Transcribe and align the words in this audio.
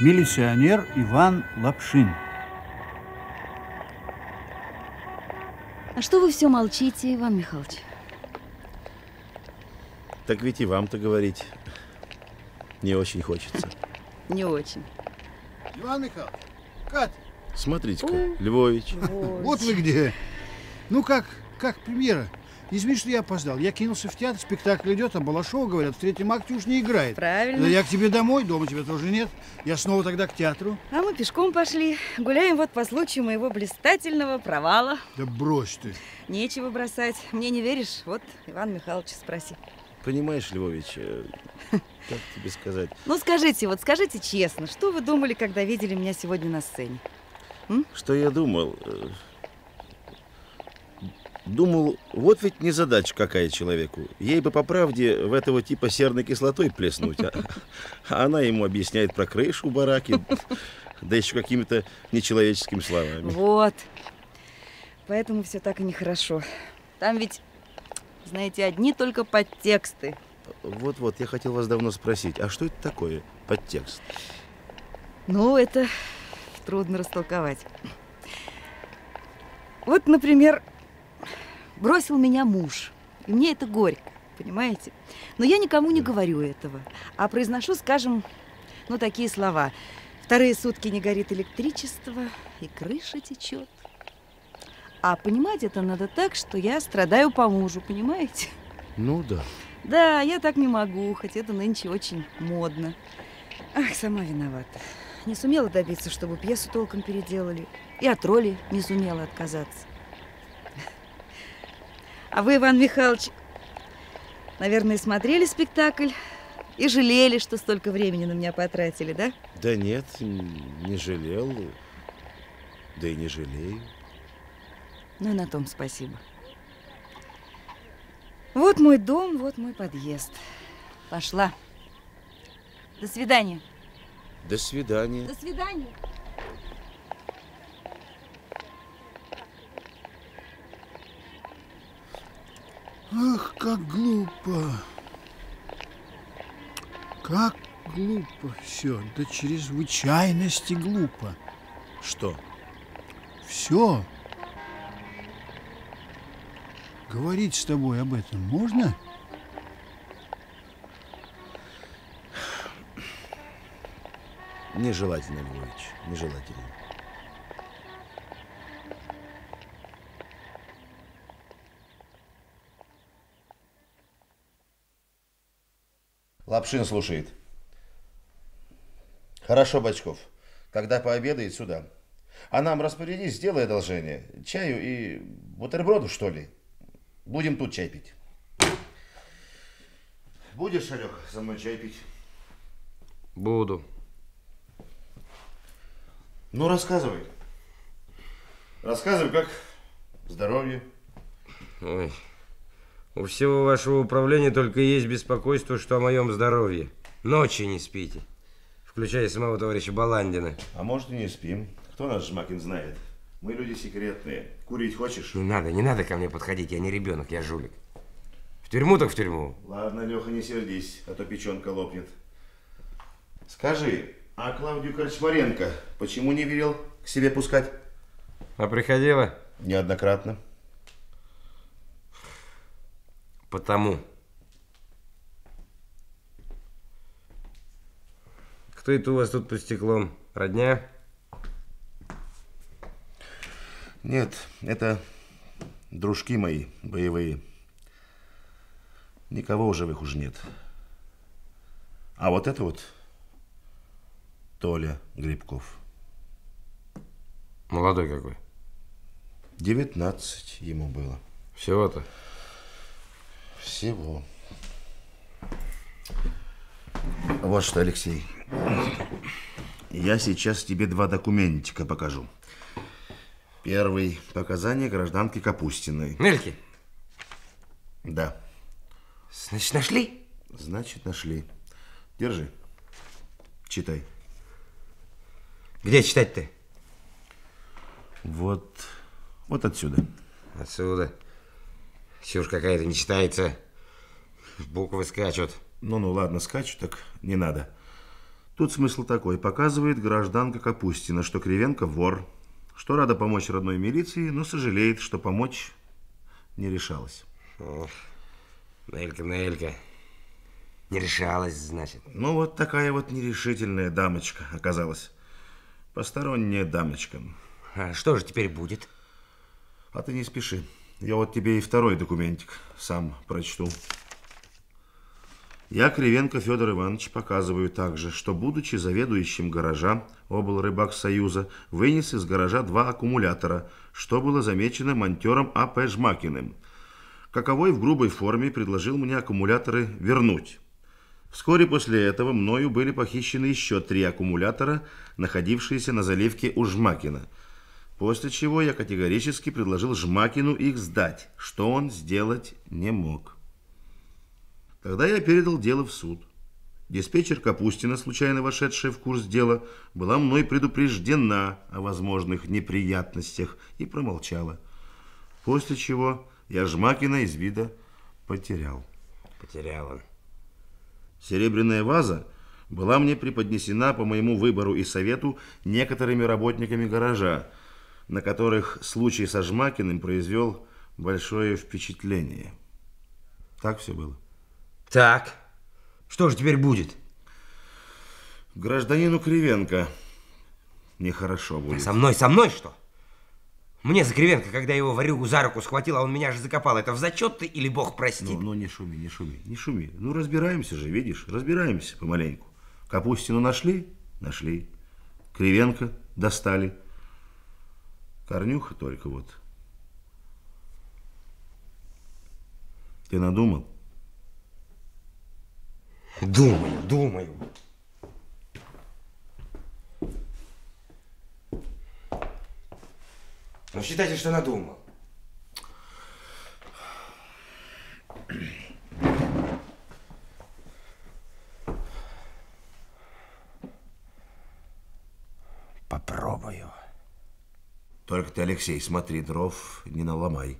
Милиционер 0.00 0.86
Иван 0.94 1.44
Лапшин. 1.56 2.08
А 5.96 6.00
что 6.02 6.20
вы 6.20 6.30
все 6.30 6.48
молчите, 6.48 7.16
Иван 7.16 7.36
Михайлович? 7.36 7.78
Так 10.26 10.40
ведь 10.42 10.60
и 10.60 10.66
вам-то 10.66 10.98
говорить 10.98 11.44
не 12.82 12.94
очень 12.94 13.22
хочется. 13.22 13.68
Не 14.28 14.44
очень. 14.44 14.84
Иван 15.74 16.04
Михайлович, 16.04 16.36
Катя, 16.88 17.12
Смотрите-ка, 17.56 18.36
Львович. 18.38 18.94
вот 19.10 19.60
вы 19.62 19.72
где. 19.72 20.12
Ну 20.90 21.02
как, 21.02 21.24
как 21.58 21.76
премьера? 21.80 22.28
Извини, 22.70 22.96
что 22.96 23.08
я 23.08 23.20
опоздал. 23.20 23.56
Я 23.58 23.72
кинулся 23.72 24.08
в 24.08 24.16
театр, 24.16 24.38
спектакль 24.40 24.92
идет, 24.92 25.16
а 25.16 25.20
Балашова, 25.20 25.66
говорят, 25.66 25.96
в 25.96 25.98
третьем 25.98 26.30
акте 26.32 26.54
уж 26.54 26.66
не 26.66 26.80
играет. 26.80 27.16
Правильно. 27.16 27.62
Да 27.62 27.68
я 27.68 27.82
к 27.82 27.88
тебе 27.88 28.08
домой, 28.10 28.44
дома 28.44 28.66
тебя 28.66 28.82
тоже 28.82 29.06
нет. 29.06 29.28
Я 29.64 29.76
снова 29.76 30.04
тогда 30.04 30.26
к 30.26 30.34
театру. 30.34 30.76
А 30.90 30.96
мы 30.96 31.14
пешком 31.14 31.52
пошли. 31.52 31.96
Гуляем 32.18 32.56
вот 32.56 32.70
по 32.70 32.84
случаю 32.84 33.24
моего 33.24 33.48
блистательного 33.48 34.38
провала. 34.38 34.98
Да 35.16 35.24
брось 35.24 35.78
ты. 35.82 35.94
Нечего 36.28 36.68
бросать. 36.68 37.16
Мне 37.32 37.48
не 37.48 37.62
веришь? 37.62 38.02
Вот 38.04 38.20
Иван 38.46 38.74
Михайлович 38.74 39.08
спроси. 39.10 39.56
Понимаешь, 40.04 40.50
Львович, 40.52 40.94
э, 40.96 41.24
как 41.70 42.18
тебе 42.34 42.50
сказать? 42.50 42.90
Ну 43.06 43.18
скажите, 43.18 43.66
вот 43.66 43.80
скажите 43.80 44.18
честно, 44.18 44.66
что 44.66 44.92
вы 44.92 45.00
думали, 45.00 45.34
когда 45.34 45.64
видели 45.64 45.94
меня 45.94 46.12
сегодня 46.12 46.48
на 46.48 46.60
сцене? 46.60 46.98
Что 47.94 48.14
я 48.14 48.30
думал? 48.30 48.76
Думал, 51.48 51.96
вот 52.12 52.42
ведь 52.42 52.60
не 52.60 52.72
задача 52.72 53.14
какая 53.14 53.48
человеку. 53.48 54.02
Ей 54.18 54.40
бы 54.40 54.50
по 54.50 54.62
правде 54.62 55.16
в 55.16 55.32
этого 55.32 55.62
типа 55.62 55.88
серной 55.88 56.22
кислотой 56.22 56.70
плеснуть. 56.70 57.20
А, 57.20 57.32
а 58.10 58.24
она 58.26 58.42
ему 58.42 58.64
объясняет 58.64 59.14
про 59.14 59.24
крышу 59.24 59.70
бараки, 59.70 60.22
да 61.00 61.16
еще 61.16 61.34
какими-то 61.34 61.84
нечеловеческими 62.12 62.80
словами. 62.80 63.30
Вот. 63.30 63.72
Поэтому 65.06 65.42
все 65.42 65.58
так 65.58 65.80
и 65.80 65.84
нехорошо. 65.84 66.42
Там 66.98 67.16
ведь, 67.16 67.40
знаете, 68.26 68.64
одни 68.66 68.92
только 68.92 69.24
подтексты. 69.24 70.16
Вот-вот, 70.62 71.18
я 71.18 71.26
хотел 71.26 71.54
вас 71.54 71.66
давно 71.66 71.90
спросить, 71.92 72.38
а 72.40 72.50
что 72.50 72.66
это 72.66 72.76
такое, 72.82 73.22
подтекст? 73.46 74.02
Ну, 75.26 75.56
это 75.56 75.86
трудно 76.66 76.98
растолковать. 76.98 77.64
Вот, 79.86 80.06
например, 80.06 80.62
бросил 81.80 82.18
меня 82.18 82.44
муж. 82.44 82.92
И 83.26 83.32
мне 83.32 83.52
это 83.52 83.66
горько, 83.66 84.12
понимаете? 84.36 84.92
Но 85.36 85.44
я 85.44 85.58
никому 85.58 85.90
не 85.90 86.00
говорю 86.00 86.40
этого, 86.40 86.80
а 87.16 87.28
произношу, 87.28 87.74
скажем, 87.74 88.22
ну, 88.88 88.98
такие 88.98 89.28
слова. 89.28 89.72
Вторые 90.22 90.54
сутки 90.54 90.88
не 90.88 91.00
горит 91.00 91.32
электричество, 91.32 92.24
и 92.60 92.68
крыша 92.68 93.20
течет. 93.20 93.68
А 95.00 95.16
понимать 95.16 95.62
это 95.62 95.80
надо 95.80 96.08
так, 96.08 96.34
что 96.34 96.58
я 96.58 96.80
страдаю 96.80 97.30
по 97.30 97.48
мужу, 97.48 97.80
понимаете? 97.80 98.48
Ну 98.96 99.22
да. 99.22 99.42
Да, 99.84 100.20
я 100.20 100.38
так 100.38 100.56
не 100.56 100.66
могу, 100.66 101.14
хоть 101.14 101.36
это 101.36 101.52
нынче 101.52 101.88
очень 101.88 102.24
модно. 102.40 102.94
Ах, 103.74 103.94
сама 103.94 104.20
виновата. 104.20 104.80
Не 105.24 105.34
сумела 105.34 105.68
добиться, 105.68 106.10
чтобы 106.10 106.36
пьесу 106.36 106.68
толком 106.70 107.02
переделали. 107.02 107.66
И 108.00 108.08
от 108.08 108.24
роли 108.24 108.56
не 108.70 108.80
сумела 108.80 109.22
отказаться. 109.22 109.86
А 112.30 112.42
вы, 112.42 112.56
Иван 112.56 112.78
Михайлович, 112.78 113.30
наверное, 114.58 114.98
смотрели 114.98 115.44
спектакль 115.44 116.10
и 116.76 116.88
жалели, 116.88 117.38
что 117.38 117.56
столько 117.56 117.90
времени 117.90 118.26
на 118.26 118.32
меня 118.32 118.52
потратили, 118.52 119.12
да? 119.12 119.32
Да 119.60 119.74
нет, 119.76 120.04
не 120.20 120.96
жалел. 120.96 121.52
Да 122.96 123.08
и 123.08 123.16
не 123.16 123.28
жалею. 123.28 123.80
Ну 125.20 125.30
и 125.30 125.34
на 125.34 125.46
том 125.46 125.66
спасибо. 125.66 126.16
Вот 128.54 128.78
мой 128.78 128.98
дом, 128.98 129.38
вот 129.38 129.56
мой 129.56 129.72
подъезд. 129.72 130.32
Пошла. 131.10 131.52
До 133.00 133.06
свидания. 133.06 133.60
До 134.48 134.58
свидания. 134.58 135.26
До 135.26 135.34
свидания. 135.34 135.86
Ах, 143.10 143.54
как 143.58 143.86
глупо. 143.86 144.72
Как 147.22 147.56
глупо 147.94 148.54
все, 148.62 149.02
до 149.16 149.24
чрезвычайности 149.24 150.74
глупо. 150.74 151.34
Что? 152.02 152.36
Все. 153.46 154.04
Говорить 157.08 157.54
с 157.54 157.64
тобой 157.64 158.02
об 158.02 158.12
этом 158.12 158.40
можно? 158.42 158.94
Нежелательно, 164.74 165.40
Львович, 165.40 165.90
нежелательно. 166.08 166.77
Лапшин 176.48 176.86
слушает. 176.86 177.28
Хорошо, 179.42 179.82
Бочков. 179.82 180.18
Когда 180.70 180.98
пообедает, 180.98 181.52
сюда. 181.52 181.86
А 182.48 182.62
нам 182.62 182.80
распорядись, 182.80 183.34
сделай 183.34 183.64
одолжение. 183.64 184.24
Чаю 184.46 184.82
и 184.82 185.18
бутерброду, 185.18 186.08
что 186.08 186.30
ли? 186.30 186.48
Будем 187.26 187.58
тут 187.58 187.74
чай 187.74 187.90
пить. 187.90 188.14
Будешь, 190.54 190.90
Алёх, 190.90 191.20
со 191.30 191.42
мной 191.42 191.58
чай 191.58 191.76
пить? 191.76 191.98
Буду. 193.34 193.82
Ну, 196.52 196.66
рассказывай. 196.66 197.26
Рассказывай, 198.82 199.30
как 199.30 199.48
здоровье. 200.26 200.82
Ой. 201.82 202.10
У 203.18 203.24
всего 203.24 203.64
вашего 203.64 203.98
управления 203.98 204.52
только 204.52 204.78
есть 204.78 205.08
беспокойство, 205.08 205.76
что 205.76 205.96
о 205.96 206.00
моем 206.00 206.30
здоровье. 206.30 206.88
Ночи 207.24 207.62
не 207.62 207.80
спите. 207.80 208.20
Включая 208.84 209.28
самого 209.28 209.58
товарища 209.58 209.90
Баландина. 209.90 210.54
А 210.76 210.84
может 210.84 211.10
и 211.10 211.14
не 211.14 211.26
спим. 211.26 211.66
Кто 211.94 212.06
нас, 212.06 212.28
Жмакин, 212.28 212.60
знает? 212.60 212.96
Мы 213.40 213.54
люди 213.54 213.74
секретные. 213.74 214.52
Курить 214.66 214.94
хочешь? 214.94 215.34
Не 215.34 215.42
надо, 215.42 215.72
не 215.72 215.82
надо 215.82 216.04
ко 216.04 216.16
мне 216.16 216.30
подходить. 216.30 216.70
Я 216.70 216.78
не 216.78 216.92
ребенок, 216.92 217.32
я 217.32 217.42
жулик. 217.42 217.72
В 218.62 218.70
тюрьму 218.70 218.98
так 218.98 219.10
в 219.10 219.16
тюрьму. 219.16 219.56
Ладно, 219.66 220.02
Леха, 220.02 220.30
не 220.30 220.40
сердись, 220.40 221.02
а 221.08 221.14
то 221.14 221.24
печенка 221.24 221.70
лопнет. 221.70 222.06
Скажи, 223.48 224.14
а 224.36 224.52
Клавдию 224.52 224.94
Корчмаренко 224.94 225.72
почему 225.98 226.30
не 226.30 226.44
велел 226.44 226.76
к 227.02 227.08
себе 227.08 227.30
пускать? 227.30 227.68
А 228.58 228.68
приходила? 228.68 229.34
Неоднократно. 229.58 230.38
Потому. 233.50 233.98
Кто 238.72 238.92
это 238.92 239.12
у 239.12 239.16
вас 239.16 239.30
тут 239.30 239.48
под 239.48 239.60
стеклом? 239.60 240.16
Родня? 240.34 240.86
Нет, 244.02 244.34
это 244.62 245.00
дружки 245.90 246.36
мои 246.36 246.66
боевые. 246.82 247.40
Никого 249.30 249.68
у 249.68 249.74
живых 249.74 250.00
уже 250.00 250.18
нет. 250.18 250.34
А 252.16 252.30
вот 252.30 252.46
это 252.46 252.64
вот 252.64 252.80
Толя 254.58 255.00
Грибков. 255.14 255.76
Молодой 257.70 258.08
какой. 258.08 258.36
19 259.58 260.60
ему 260.62 260.88
было. 260.88 261.20
Всего-то. 261.54 262.02
Всего. 263.68 264.24
Вот 267.42 267.62
что, 267.62 267.80
Алексей. 267.80 268.24
Я 269.90 270.18
сейчас 270.18 270.64
тебе 270.64 270.86
два 270.86 271.06
документика 271.06 271.84
покажу. 271.84 272.26
Первый. 273.62 274.18
Показания 274.32 274.88
гражданки 274.88 275.38
Капустиной. 275.38 276.16
Мельки. 276.18 276.56
Да. 278.04 278.40
Значит, 279.30 279.74
нашли? 279.74 280.26
Значит, 280.50 281.04
нашли. 281.04 281.44
Держи. 282.18 282.50
Читай. 283.68 284.02
Где 285.84 286.02
читать-то? 286.02 286.48
Вот, 288.24 288.82
вот 289.46 289.64
отсюда. 289.64 290.04
Отсюда. 290.58 291.12
Чушь 292.30 292.48
какая-то 292.48 292.84
не 292.84 292.92
читается. 292.92 293.56
Буквы 294.66 295.06
скачут. 295.06 295.50
Ну-ну, 295.80 296.12
ладно, 296.12 296.40
скачу, 296.40 296.76
так 296.78 296.98
не 297.22 297.36
надо. 297.36 297.74
Тут 298.54 298.70
смысл 298.70 299.04
такой. 299.04 299.38
Показывает 299.38 299.98
гражданка 299.98 300.58
Капустина, 300.58 301.22
что 301.22 301.40
Кривенко 301.40 301.86
вор, 301.86 302.28
что 302.76 302.96
рада 302.96 303.14
помочь 303.14 303.48
родной 303.48 303.78
милиции, 303.78 304.28
но 304.28 304.44
сожалеет, 304.44 305.00
что 305.00 305.18
помочь 305.18 305.72
не 306.58 306.68
решалась. 306.68 307.24
Ох, 307.60 307.88
Нелька, 308.88 309.22
Нелька. 309.22 309.72
Не 310.90 311.00
решалась, 311.00 311.56
значит. 311.56 312.02
Ну, 312.12 312.34
вот 312.34 312.56
такая 312.56 312.92
вот 312.92 313.10
нерешительная 313.10 313.88
дамочка 313.88 314.44
оказалась. 314.52 315.12
Посторонняя 315.94 316.66
дамочка. 316.66 317.22
А 317.74 317.94
что 317.94 318.18
же 318.18 318.24
теперь 318.26 318.50
будет? 318.50 318.86
А 319.94 320.02
ты 320.02 320.12
не 320.12 320.24
спеши. 320.24 320.62
Я 321.00 321.14
вот 321.14 321.32
тебе 321.32 321.58
и 321.58 321.60
второй 321.60 321.94
документик 321.94 322.58
сам 322.76 323.14
прочту. 323.28 323.68
Я, 325.70 325.90
Кривенко 325.90 326.40
Федор 326.40 326.70
Иванович, 326.70 327.10
показываю 327.10 327.70
также, 327.70 328.10
что, 328.10 328.34
будучи 328.34 328.74
заведующим 328.74 329.50
гаража 329.50 330.04
облрыбак 330.28 330.92
Союза, 330.92 331.48
вынес 331.70 332.14
из 332.14 332.24
гаража 332.24 332.62
два 332.62 332.88
аккумулятора, 332.88 333.70
что 333.92 334.20
было 334.20 334.42
замечено 334.42 334.96
монтером 334.96 335.52
А.П. 335.54 335.86
Жмакиным. 335.86 336.56
Каковой 337.30 337.70
в 337.70 337.80
грубой 337.80 338.08
форме 338.08 338.50
предложил 338.50 338.96
мне 338.96 339.18
аккумуляторы 339.18 339.88
вернуть. 340.00 340.58
Вскоре 341.30 341.66
после 341.66 342.02
этого 342.02 342.32
мною 342.32 342.70
были 342.70 342.90
похищены 342.90 343.46
еще 343.46 343.80
три 343.80 344.02
аккумулятора, 344.02 344.82
находившиеся 345.16 345.92
на 345.92 346.02
заливке 346.02 346.52
у 346.56 346.64
Жмакина. 346.64 347.28
После 347.98 348.30
чего 348.30 348.62
я 348.62 348.72
категорически 348.72 349.50
предложил 349.50 349.94
Жмакину 349.94 350.54
их 350.54 350.78
сдать, 350.78 351.28
что 351.36 351.70
он 351.72 351.90
сделать 351.90 352.54
не 352.70 352.92
мог. 352.92 353.36
Тогда 354.82 355.06
я 355.06 355.20
передал 355.20 355.58
дело 355.58 355.84
в 355.84 355.90
суд. 355.90 356.22
Диспетчер 356.88 357.40
Капустина, 357.40 357.96
случайно 357.96 358.40
вошедшая 358.40 358.92
в 358.92 358.98
курс 358.98 359.24
дела, 359.24 359.64
была 359.94 360.16
мной 360.16 360.44
предупреждена 360.44 361.58
о 361.70 361.80
возможных 361.80 362.48
неприятностях 362.48 363.58
и 363.78 363.84
промолчала. 363.84 364.60
После 365.44 365.76
чего 365.76 366.26
я 366.48 366.66
Жмакина 366.66 367.24
из 367.24 367.34
вида 367.34 367.72
потерял. 368.26 368.84
Потерял 369.40 369.88
он. 369.88 370.00
Серебряная 371.20 371.82
ваза 371.82 372.26
была 372.70 372.98
мне 373.00 373.16
преподнесена 373.16 373.92
по 373.92 374.04
моему 374.04 374.38
выбору 374.38 374.74
и 374.74 374.84
совету 374.84 375.36
некоторыми 375.64 376.22
работниками 376.22 376.86
гаража, 376.86 377.48
на 378.08 378.22
которых 378.22 378.78
случай 378.82 379.26
со 379.26 379.42
Жмакиным 379.42 380.00
произвел 380.00 380.66
большое 380.96 381.56
впечатление. 381.56 382.52
Так 383.60 383.78
все 383.78 383.92
было. 383.92 384.16
Так, 384.90 385.34
что 386.08 386.28
же 386.28 386.36
теперь 386.36 386.56
будет? 386.56 386.96
Гражданину 388.54 389.20
Кривенко 389.20 389.88
нехорошо 390.98 391.60
будет. 391.60 391.82
Со 391.82 391.92
мной, 391.92 392.14
со 392.14 392.28
мной 392.28 392.50
что? 392.50 392.74
Мне 393.84 394.04
за 394.04 394.12
Кривенко, 394.12 394.50
когда 394.50 394.74
его 394.74 394.92
варюгу 394.92 395.26
за 395.26 395.42
руку 395.42 395.62
схватил, 395.62 395.96
а 395.96 396.02
он 396.02 396.12
меня 396.12 396.32
же 396.32 396.40
закопал. 396.40 396.76
Это 396.76 396.92
в 396.92 396.98
зачет 396.98 397.38
ты 397.38 397.46
или 397.46 397.68
бог 397.68 397.96
простит? 397.96 398.28
Ну, 398.28 398.40
ну, 398.40 398.54
не 398.54 398.66
шуми, 398.66 398.96
не 398.96 399.08
шуми, 399.08 399.40
не 399.44 399.54
шуми. 399.54 399.90
Ну, 399.98 400.12
разбираемся 400.12 400.76
же, 400.76 400.88
видишь, 400.88 401.26
разбираемся 401.28 401.96
помаленьку. 401.96 402.46
Капустину 402.88 403.38
нашли? 403.38 403.88
Нашли. 404.20 404.68
Кривенко 405.36 405.92
достали. 406.16 406.74
Корнюха 408.28 408.74
только 408.74 409.08
вот. 409.08 409.24
Ты 413.08 413.18
надумал? 413.18 413.66
Думаю, 416.20 416.82
думаю. 416.82 417.34
Ну, 423.72 423.82
считайте, 423.82 424.16
что 424.16 424.30
надумал. 424.30 424.78
Только 438.08 438.30
ты, 438.30 438.40
Алексей, 438.40 438.80
смотри, 438.80 439.20
дров 439.20 439.82
не 439.84 440.02
наломай. 440.02 440.58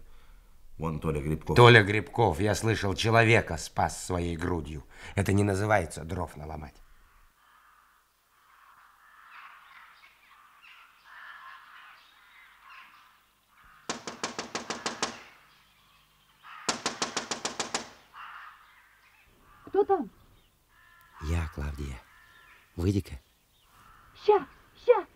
Вон 0.77 1.01
Толя 1.01 1.23
Грибков. 1.23 1.57
Толя 1.57 1.83
Грибков, 1.83 2.41
я 2.41 2.55
слышал, 2.55 2.95
человека 2.95 3.57
спас 3.57 4.05
своей 4.05 4.37
грудью. 4.37 4.85
Это 5.15 5.33
не 5.33 5.43
называется 5.43 6.05
дров 6.05 6.37
наломать. 6.37 6.75
Кто 19.69 19.85
там? 19.85 20.11
Я, 21.23 21.49
Клавдия. 21.55 21.99
Выйди-ка. 22.77 23.19
Ща, 24.27 24.47
ща. 24.85 25.07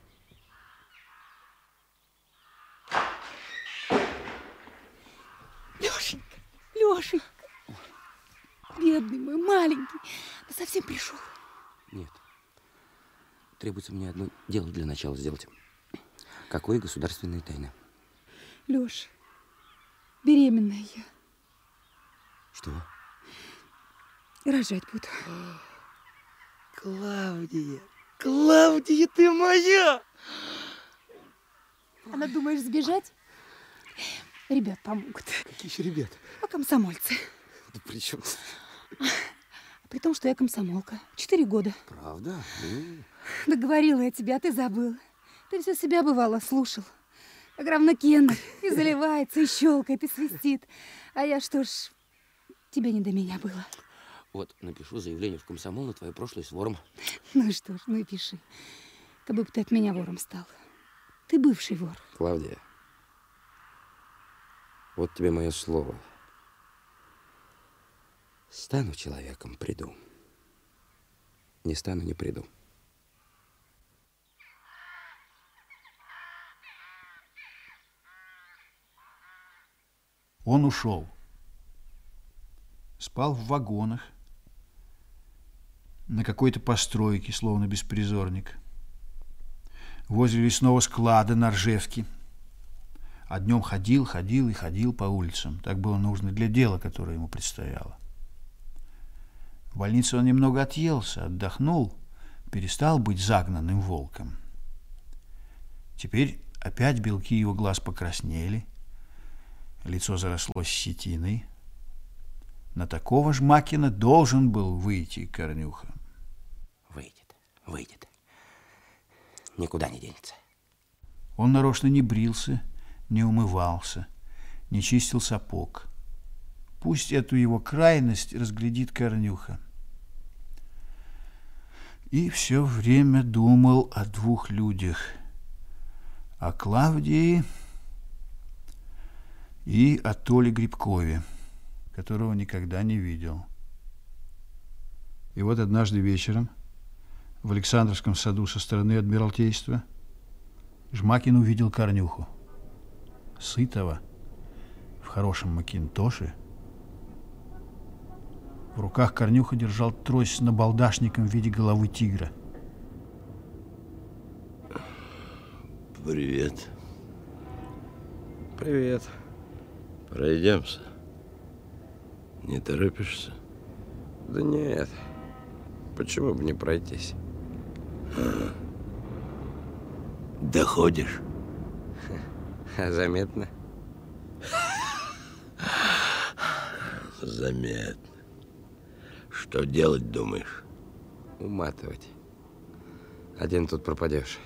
Лешенька, 5.82 6.36
Лешенька. 6.74 7.26
Бедный 8.78 9.18
мой, 9.18 9.36
маленький. 9.36 9.98
Ты 10.48 10.54
совсем 10.54 10.82
пришел. 10.84 11.16
Нет. 11.90 12.10
Требуется 13.58 13.92
мне 13.92 14.10
одно 14.10 14.28
дело 14.48 14.68
для 14.68 14.81
начала 14.92 15.16
сделать. 15.16 15.46
Какое 16.50 16.78
государственная 16.78 17.40
тайна? 17.40 17.72
Леша, 18.66 19.08
беременная 20.22 20.84
я. 20.94 21.04
Что? 22.52 22.70
И 24.44 24.50
рожать 24.50 24.82
буду. 24.92 25.08
Клавдия, 26.76 27.80
Клавдия, 28.18 29.08
ты 29.14 29.30
моя! 29.30 30.02
Она 32.12 32.26
думаешь 32.26 32.60
сбежать? 32.60 33.12
Ребят 34.50 34.78
помогут. 34.82 35.24
Какие 35.44 35.70
еще 35.70 35.82
ребята? 35.82 36.14
А 36.42 36.48
комсомольцы. 36.48 37.14
Да 37.72 37.80
при 37.86 37.98
чем? 37.98 38.20
А 39.00 39.88
при 39.88 39.98
том, 39.98 40.14
что 40.14 40.28
я 40.28 40.34
комсомолка. 40.34 41.00
Четыре 41.16 41.46
года. 41.46 41.72
Правда? 41.86 42.36
Ну, 42.62 43.04
Да 43.46 43.56
говорила 43.56 44.00
я 44.00 44.10
тебе, 44.10 44.36
а 44.36 44.40
ты 44.40 44.52
забыл. 44.52 44.96
Ты 45.50 45.60
все 45.60 45.74
себя 45.74 46.02
бывало 46.02 46.40
слушал. 46.40 46.84
Как 47.56 47.66
равнокенно. 47.66 48.34
И 48.62 48.70
заливается, 48.70 49.40
и 49.40 49.46
щелкает, 49.46 50.02
и 50.02 50.08
свистит. 50.08 50.66
А 51.14 51.24
я 51.24 51.40
что 51.40 51.64
ж, 51.64 51.90
тебе 52.70 52.92
не 52.92 53.00
до 53.00 53.10
меня 53.10 53.38
было. 53.38 53.66
вот, 54.32 54.54
напишу 54.60 54.98
заявление 54.98 55.38
в 55.38 55.44
комсомол 55.44 55.84
на 55.84 55.92
твое 55.92 56.12
прошлое 56.12 56.44
с 56.44 56.52
вором. 56.52 56.76
Ну 57.34 57.48
и 57.48 57.52
что 57.52 57.74
ж, 57.74 57.80
ну 57.86 57.96
и 57.96 58.04
пиши. 58.04 58.38
Как 59.26 59.36
бы 59.36 59.44
ты 59.44 59.60
от 59.60 59.70
меня 59.70 59.92
вором 59.92 60.18
стал. 60.18 60.44
Ты 61.28 61.38
бывший 61.38 61.76
вор. 61.76 61.96
Клавдия, 62.16 62.58
вот 64.96 65.14
тебе 65.14 65.30
мое 65.30 65.50
слово. 65.50 65.98
Стану 68.50 68.94
человеком, 68.94 69.56
приду. 69.56 69.94
Не 71.64 71.74
стану, 71.74 72.02
не 72.02 72.12
приду. 72.12 72.46
Он 80.44 80.64
ушел. 80.64 81.08
Спал 82.98 83.34
в 83.34 83.46
вагонах, 83.46 84.00
на 86.08 86.24
какой-то 86.24 86.60
постройке, 86.60 87.32
словно 87.32 87.66
беспризорник. 87.66 88.58
Возле 90.08 90.44
лесного 90.44 90.80
склада 90.80 91.34
на 91.34 91.50
Ржевке. 91.50 92.04
А 93.28 93.40
днем 93.40 93.62
ходил, 93.62 94.04
ходил 94.04 94.48
и 94.48 94.52
ходил 94.52 94.92
по 94.92 95.04
улицам. 95.04 95.58
Так 95.60 95.80
было 95.80 95.96
нужно 95.96 96.32
для 96.32 96.48
дела, 96.48 96.78
которое 96.78 97.14
ему 97.14 97.28
предстояло. 97.28 97.96
В 99.72 99.78
больнице 99.78 100.18
он 100.18 100.26
немного 100.26 100.60
отъелся, 100.60 101.24
отдохнул, 101.24 101.94
перестал 102.50 102.98
быть 102.98 103.18
загнанным 103.18 103.80
волком. 103.80 104.36
Теперь 105.96 106.42
опять 106.60 107.00
белки 107.00 107.34
его 107.34 107.54
глаз 107.54 107.80
покраснели, 107.80 108.66
лицо 109.84 110.16
заросло 110.16 110.62
щетиной. 110.62 111.46
На 112.74 112.86
такого 112.86 113.32
Жмакина 113.32 113.90
должен 113.90 114.50
был 114.50 114.76
выйти 114.76 115.26
Корнюха. 115.26 115.88
Выйдет, 116.90 117.36
выйдет. 117.66 118.08
Никуда 119.58 119.88
не 119.88 120.00
денется. 120.00 120.34
Он 121.36 121.52
нарочно 121.52 121.88
не 121.88 122.02
брился, 122.02 122.62
не 123.08 123.24
умывался, 123.24 124.06
не 124.70 124.82
чистил 124.82 125.20
сапог. 125.20 125.88
Пусть 126.80 127.12
эту 127.12 127.36
его 127.36 127.60
крайность 127.60 128.32
разглядит 128.32 128.90
Корнюха. 128.90 129.60
И 132.10 132.28
все 132.28 132.64
время 132.64 133.22
думал 133.22 133.90
о 133.94 134.04
двух 134.04 134.50
людях. 134.50 134.98
О 136.38 136.52
Клавдии 136.52 137.44
и 139.64 140.00
о 140.02 140.14
Толе 140.14 140.50
Грибкове, 140.50 141.22
которого 141.94 142.32
никогда 142.32 142.82
не 142.82 142.96
видел. 142.96 143.44
И 145.34 145.42
вот 145.42 145.58
однажды 145.58 146.00
вечером 146.00 146.50
в 147.42 147.52
Александровском 147.52 148.14
саду 148.14 148.46
со 148.46 148.58
стороны 148.58 148.98
Адмиралтейства 148.98 149.82
Жмакин 150.92 151.36
увидел 151.36 151.70
Корнюху. 151.70 152.28
Сытого, 153.40 154.00
в 155.02 155.06
хорошем 155.06 155.54
макинтоше. 155.54 156.34
В 158.76 158.80
руках 158.80 159.14
Корнюха 159.14 159.56
держал 159.56 159.90
трость 159.92 160.36
с 160.36 160.40
набалдашником 160.40 161.26
в 161.26 161.34
виде 161.34 161.50
головы 161.50 161.88
тигра. 161.88 162.30
Привет. 166.04 166.68
Привет. 168.58 169.02
Пройдемся. 170.12 170.80
Не 172.42 172.60
торопишься? 172.60 173.32
Да 174.28 174.42
нет. 174.42 174.90
Почему 175.96 176.34
бы 176.34 176.44
не 176.44 176.52
пройтись? 176.52 177.14
Доходишь? 180.42 181.20
А 182.76 182.90
заметно? 182.90 183.48
Заметно. 187.22 188.14
Что 189.30 189.64
делать, 189.64 190.10
думаешь? 190.10 190.62
Уматывать. 191.40 192.06
Один 193.38 193.66
тут 193.66 193.82
пропадешь. 193.82 194.38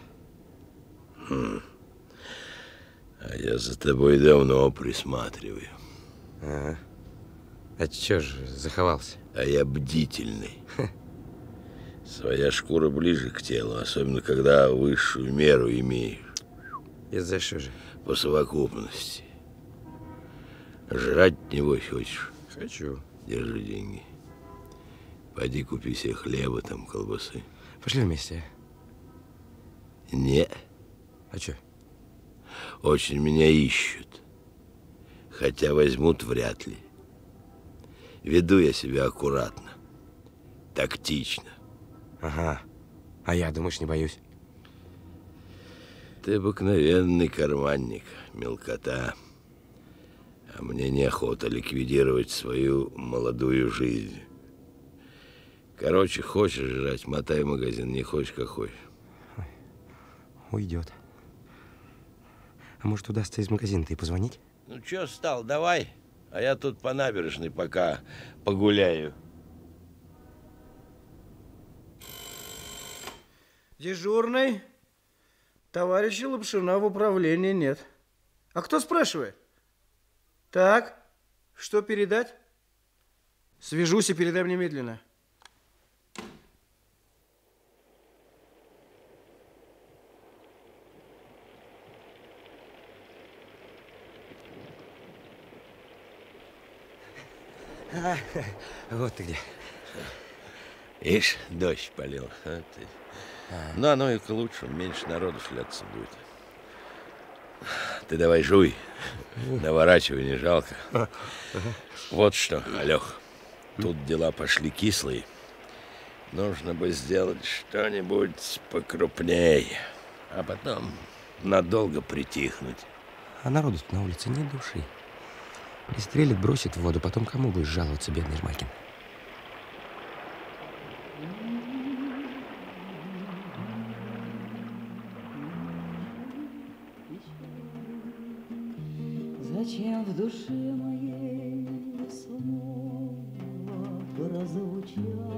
А 3.20 3.34
я 3.36 3.58
за 3.58 3.78
тобой 3.78 4.18
давно 4.18 4.70
присматриваю. 4.70 5.68
Ага. 6.42 6.78
А 7.78 7.86
чё 7.88 8.20
же 8.20 8.46
заховался? 8.46 9.16
А 9.34 9.42
я 9.42 9.64
бдительный. 9.64 10.58
Своя 12.06 12.50
шкура 12.50 12.88
ближе 12.88 13.30
к 13.30 13.42
телу, 13.42 13.76
особенно 13.76 14.20
когда 14.20 14.70
высшую 14.70 15.32
меру 15.32 15.70
имеешь. 15.70 16.20
Из-за 17.10 17.40
что 17.40 17.58
же? 17.58 17.70
По 18.04 18.14
совокупности. 18.14 19.24
Жрать, 20.90 21.34
небось, 21.52 21.88
хочешь? 21.90 22.30
Хочу. 22.54 23.00
Держи 23.26 23.60
деньги. 23.60 24.02
Пойди 25.34 25.64
купи 25.64 25.94
себе 25.94 26.14
хлеба, 26.14 26.62
там, 26.62 26.86
колбасы. 26.86 27.42
Пошли 27.82 28.02
вместе. 28.02 28.44
Не, 30.12 30.48
А 31.32 31.38
чё? 31.38 31.54
Очень 32.82 33.18
меня 33.18 33.48
ищут. 33.48 34.22
Хотя 35.30 35.74
возьмут 35.74 36.22
вряд 36.22 36.66
ли. 36.66 36.76
Веду 38.22 38.58
я 38.58 38.72
себя 38.72 39.04
аккуратно, 39.04 39.70
тактично. 40.74 41.50
Ага. 42.20 42.60
А 43.24 43.34
я, 43.34 43.52
думаешь, 43.52 43.80
не 43.80 43.86
боюсь? 43.86 44.18
Ты 46.24 46.34
обыкновенный 46.34 47.28
карманник, 47.28 48.02
мелкота. 48.34 49.14
А 50.56 50.62
мне 50.62 50.90
неохота 50.90 51.48
ликвидировать 51.48 52.30
свою 52.30 52.90
молодую 52.96 53.70
жизнь. 53.70 54.20
Короче, 55.78 56.22
хочешь 56.22 56.68
жрать, 56.68 57.06
мотай 57.06 57.44
в 57.44 57.46
магазин, 57.46 57.92
не 57.92 58.02
хочешь, 58.02 58.32
как 58.32 58.48
хочешь. 58.48 58.74
Уйдет. 60.50 60.92
Может, 62.86 63.08
удастся 63.08 63.40
из 63.40 63.50
магазина-то 63.50 63.92
и 63.92 63.96
позвонить? 63.96 64.38
Ну, 64.68 64.80
чё 64.80 65.08
стал, 65.08 65.42
давай. 65.42 65.92
А 66.30 66.40
я 66.40 66.54
тут 66.54 66.78
по 66.78 66.92
набережной 66.92 67.50
пока 67.50 67.98
погуляю. 68.44 69.12
Дежурный. 73.80 74.62
Товарища 75.72 76.28
Лапшина 76.28 76.78
в 76.78 76.84
управлении 76.84 77.52
нет. 77.52 77.84
А 78.52 78.62
кто 78.62 78.78
спрашивает? 78.78 79.34
Так, 80.52 80.96
что 81.56 81.82
передать? 81.82 82.36
Свяжусь 83.58 84.10
и 84.10 84.14
передам 84.14 84.46
немедленно. 98.06 98.46
Вот 98.90 99.14
ты 99.14 99.22
где. 99.24 99.38
Ишь, 101.00 101.36
дождь 101.50 101.92
полил. 101.96 102.28
а 102.44 102.62
ты. 102.74 102.86
Ну, 103.76 103.88
оно 103.88 104.10
и 104.10 104.18
к 104.18 104.28
лучшему, 104.28 104.72
меньше 104.72 105.06
народу 105.06 105.38
шляться 105.40 105.84
будет. 105.94 106.08
Ты 108.08 108.16
давай 108.16 108.42
жуй, 108.42 108.74
наворачивай, 109.62 110.24
не 110.24 110.36
жалко. 110.36 110.74
Вот 112.10 112.34
что, 112.34 112.62
Алёх, 112.78 113.20
тут 113.80 114.04
дела 114.04 114.30
пошли 114.32 114.70
кислые. 114.70 115.24
Нужно 116.32 116.74
бы 116.74 116.90
сделать 116.90 117.44
что-нибудь 117.44 118.60
покрупней, 118.70 119.78
а 120.32 120.42
потом 120.42 120.92
надолго 121.42 122.00
притихнуть. 122.00 122.78
А 123.42 123.50
народу 123.50 123.78
на 123.90 124.02
улице 124.02 124.28
нет 124.28 124.50
души. 124.50 124.82
Пристрелит, 125.88 126.40
бросит 126.40 126.76
в 126.76 126.82
воду, 126.82 127.00
потом 127.00 127.24
кому 127.24 127.50
будешь 127.50 127.68
жаловаться, 127.68 128.10
бедный 128.10 128.36
Жмакин? 128.36 128.66
Зачем 139.40 140.04
в 140.04 140.16
душе 140.16 140.52
моей 140.52 141.68
снова 142.10 143.14
прозвучали 144.16 145.35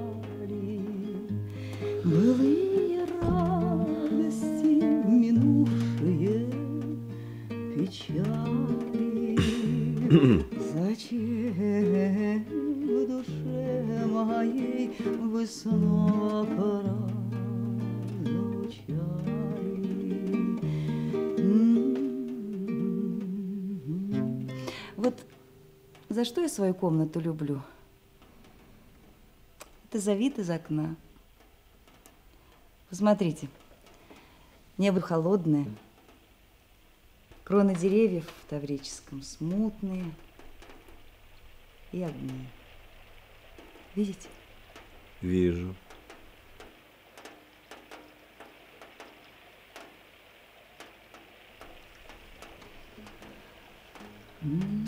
что 26.39 26.43
я 26.43 26.49
свою 26.49 26.73
комнату 26.73 27.19
люблю? 27.19 27.61
Это 29.89 29.99
за 29.99 30.13
вид 30.13 30.39
из 30.39 30.49
окна. 30.49 30.95
Посмотрите, 32.89 33.49
небо 34.77 35.01
холодное, 35.01 35.65
кроны 37.43 37.75
деревьев 37.75 38.25
в 38.25 38.49
Таврическом 38.49 39.21
смутные 39.21 40.05
и 41.91 42.03
огни. 42.03 42.47
Видите? 43.95 44.29
Вижу. 45.19 45.75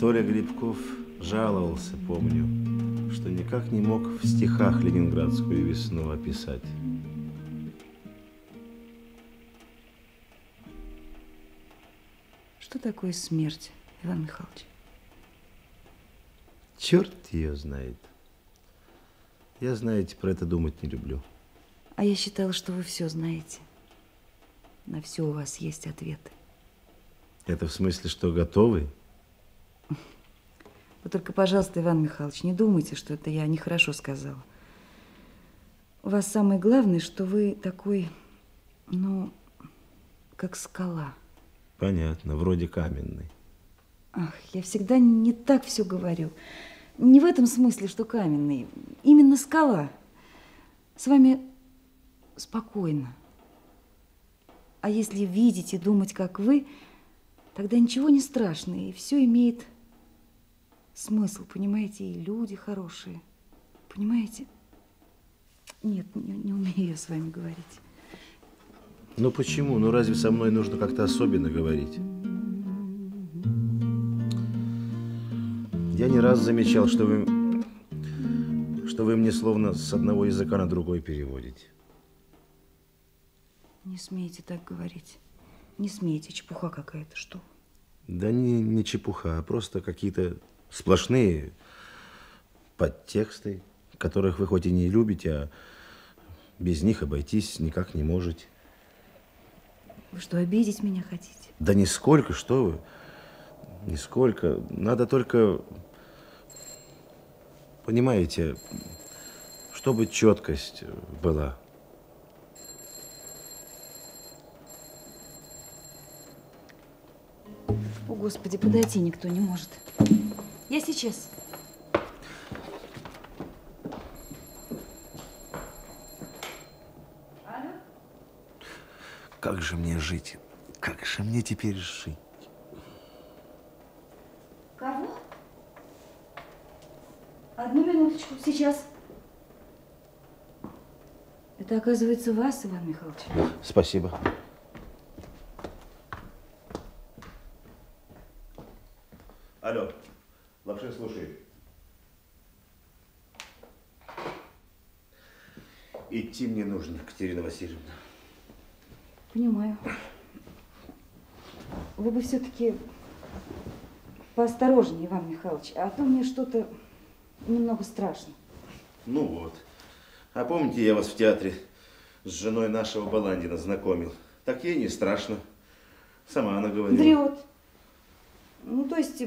Толя 0.00 0.22
Грибков 0.22 0.78
жаловался, 1.22 1.96
помню, 2.06 3.12
что 3.12 3.28
никак 3.28 3.70
не 3.70 3.80
мог 3.80 4.02
в 4.02 4.26
стихах 4.26 4.82
ленинградскую 4.82 5.66
весну 5.66 6.10
описать. 6.10 6.62
Что 12.58 12.78
такое 12.78 13.12
смерть, 13.12 13.70
Иван 14.02 14.22
Михайлович? 14.22 14.64
Черт 16.78 17.14
ее 17.30 17.54
знает. 17.54 17.96
Я, 19.60 19.76
знаете, 19.76 20.16
про 20.16 20.30
это 20.30 20.44
думать 20.44 20.82
не 20.82 20.88
люблю. 20.88 21.22
А 21.94 22.04
я 22.04 22.16
считала, 22.16 22.52
что 22.52 22.72
вы 22.72 22.82
все 22.82 23.08
знаете. 23.08 23.60
На 24.86 25.00
все 25.00 25.22
у 25.22 25.32
вас 25.32 25.58
есть 25.58 25.86
ответы. 25.86 26.32
Это 27.46 27.68
в 27.68 27.72
смысле, 27.72 28.10
что 28.10 28.32
готовы? 28.32 28.88
Вы 31.04 31.10
только, 31.10 31.32
пожалуйста, 31.32 31.80
Иван 31.80 32.02
Михайлович, 32.02 32.44
не 32.44 32.52
думайте, 32.52 32.94
что 32.94 33.14
это 33.14 33.30
я 33.30 33.46
нехорошо 33.46 33.92
сказала. 33.92 34.42
У 36.02 36.08
вас 36.08 36.26
самое 36.26 36.60
главное, 36.60 37.00
что 37.00 37.24
вы 37.24 37.56
такой, 37.60 38.08
ну, 38.88 39.32
как 40.36 40.56
скала. 40.56 41.14
Понятно, 41.78 42.36
вроде 42.36 42.68
каменный. 42.68 43.30
Ах, 44.12 44.34
я 44.52 44.62
всегда 44.62 44.98
не 44.98 45.32
так 45.32 45.64
все 45.64 45.84
говорю. 45.84 46.30
Не 46.98 47.20
в 47.20 47.24
этом 47.24 47.46
смысле, 47.46 47.88
что 47.88 48.04
каменный. 48.04 48.66
Именно 49.02 49.36
скала. 49.36 49.90
С 50.96 51.06
вами 51.06 51.40
спокойно. 52.36 53.14
А 54.80 54.90
если 54.90 55.24
видеть 55.24 55.74
и 55.74 55.78
думать, 55.78 56.12
как 56.12 56.38
вы, 56.38 56.66
тогда 57.54 57.78
ничего 57.78 58.08
не 58.08 58.20
страшно, 58.20 58.88
и 58.88 58.92
все 58.92 59.24
имеет 59.24 59.64
смысл, 61.02 61.44
понимаете, 61.44 62.04
и 62.04 62.14
люди 62.14 62.54
хорошие. 62.54 63.20
Понимаете? 63.88 64.46
Нет, 65.82 66.06
не, 66.14 66.32
не 66.32 66.52
умею 66.52 66.90
я 66.90 66.96
с 66.96 67.08
вами 67.08 67.30
говорить. 67.30 67.80
Ну 69.16 69.30
почему? 69.30 69.78
Ну 69.78 69.90
разве 69.90 70.14
со 70.14 70.30
мной 70.30 70.50
нужно 70.50 70.78
как-то 70.78 71.04
особенно 71.04 71.50
говорить? 71.50 71.96
Я 75.98 76.08
не 76.08 76.20
раз 76.20 76.40
замечал, 76.40 76.86
что 76.86 77.04
вы, 77.04 77.26
что 78.88 79.04
вы 79.04 79.16
мне 79.16 79.32
словно 79.32 79.74
с 79.74 79.92
одного 79.92 80.24
языка 80.24 80.56
на 80.56 80.68
другой 80.68 81.00
переводите. 81.00 81.66
Не 83.84 83.98
смейте 83.98 84.42
так 84.42 84.64
говорить. 84.64 85.18
Не 85.78 85.88
смейте, 85.88 86.32
чепуха 86.32 86.70
какая-то, 86.70 87.16
что? 87.16 87.40
Да 88.06 88.30
не, 88.30 88.62
не 88.62 88.84
чепуха, 88.84 89.38
а 89.38 89.42
просто 89.42 89.80
какие-то 89.80 90.38
сплошные 90.72 91.52
подтексты, 92.76 93.62
которых 93.98 94.38
вы 94.38 94.46
хоть 94.46 94.66
и 94.66 94.72
не 94.72 94.88
любите, 94.88 95.32
а 95.32 95.48
без 96.58 96.82
них 96.82 97.02
обойтись 97.02 97.60
никак 97.60 97.94
не 97.94 98.02
можете. 98.02 98.46
Вы 100.10 100.20
что, 100.20 100.38
обидеть 100.38 100.82
меня 100.82 101.02
хотите? 101.08 101.50
Да 101.58 101.74
нисколько, 101.74 102.32
что 102.32 102.64
вы. 102.64 102.80
Нисколько. 103.86 104.60
Надо 104.70 105.06
только, 105.06 105.60
понимаете, 107.84 108.56
чтобы 109.74 110.06
четкость 110.06 110.84
была. 111.22 111.56
О, 118.08 118.14
Господи, 118.14 118.58
подойти 118.58 119.00
никто 119.00 119.28
не 119.28 119.40
может. 119.40 119.68
Я 120.72 120.80
сейчас. 120.80 121.28
Как 129.38 129.60
же 129.60 129.76
мне 129.76 129.98
жить? 129.98 130.38
Как 130.80 131.04
же 131.04 131.24
мне 131.24 131.42
теперь 131.42 131.74
жить? 131.74 132.16
Кого? 134.78 135.10
Одну 137.56 137.84
минуточку, 137.84 138.36
сейчас. 138.42 138.86
Это, 141.58 141.76
оказывается, 141.76 142.32
вас, 142.32 142.64
Иван 142.64 142.88
Михайлович. 142.88 143.20
Спасибо. 143.62 144.18
Идти 156.42 156.50
мне 156.50 156.64
нужно, 156.64 156.98
Катерина 156.98 157.40
Васильевна. 157.40 157.78
Понимаю. 159.32 159.76
Вы 161.96 162.10
бы 162.10 162.20
все-таки 162.20 162.74
поосторожнее, 164.34 165.06
Иван 165.06 165.30
Михайлович, 165.30 165.72
а 165.76 165.88
то 165.88 166.02
мне 166.02 166.24
что-то 166.24 166.66
немного 167.46 167.84
страшно. 167.84 168.34
Ну 169.06 169.24
вот. 169.24 169.54
А 170.34 170.44
помните, 170.44 170.84
я 170.84 170.96
вас 170.96 171.06
в 171.06 171.16
театре 171.16 171.54
с 172.24 172.32
женой 172.32 172.68
нашего 172.68 173.08
Баландина 173.08 173.56
знакомил? 173.56 174.12
Так 174.44 174.64
ей 174.64 174.80
не 174.80 174.88
страшно. 174.88 175.36
Сама 176.26 176.58
она 176.58 176.70
говорила. 176.70 177.00
Врет. 177.00 177.38
Ну, 178.64 178.88
то 178.88 178.96
есть 178.96 179.22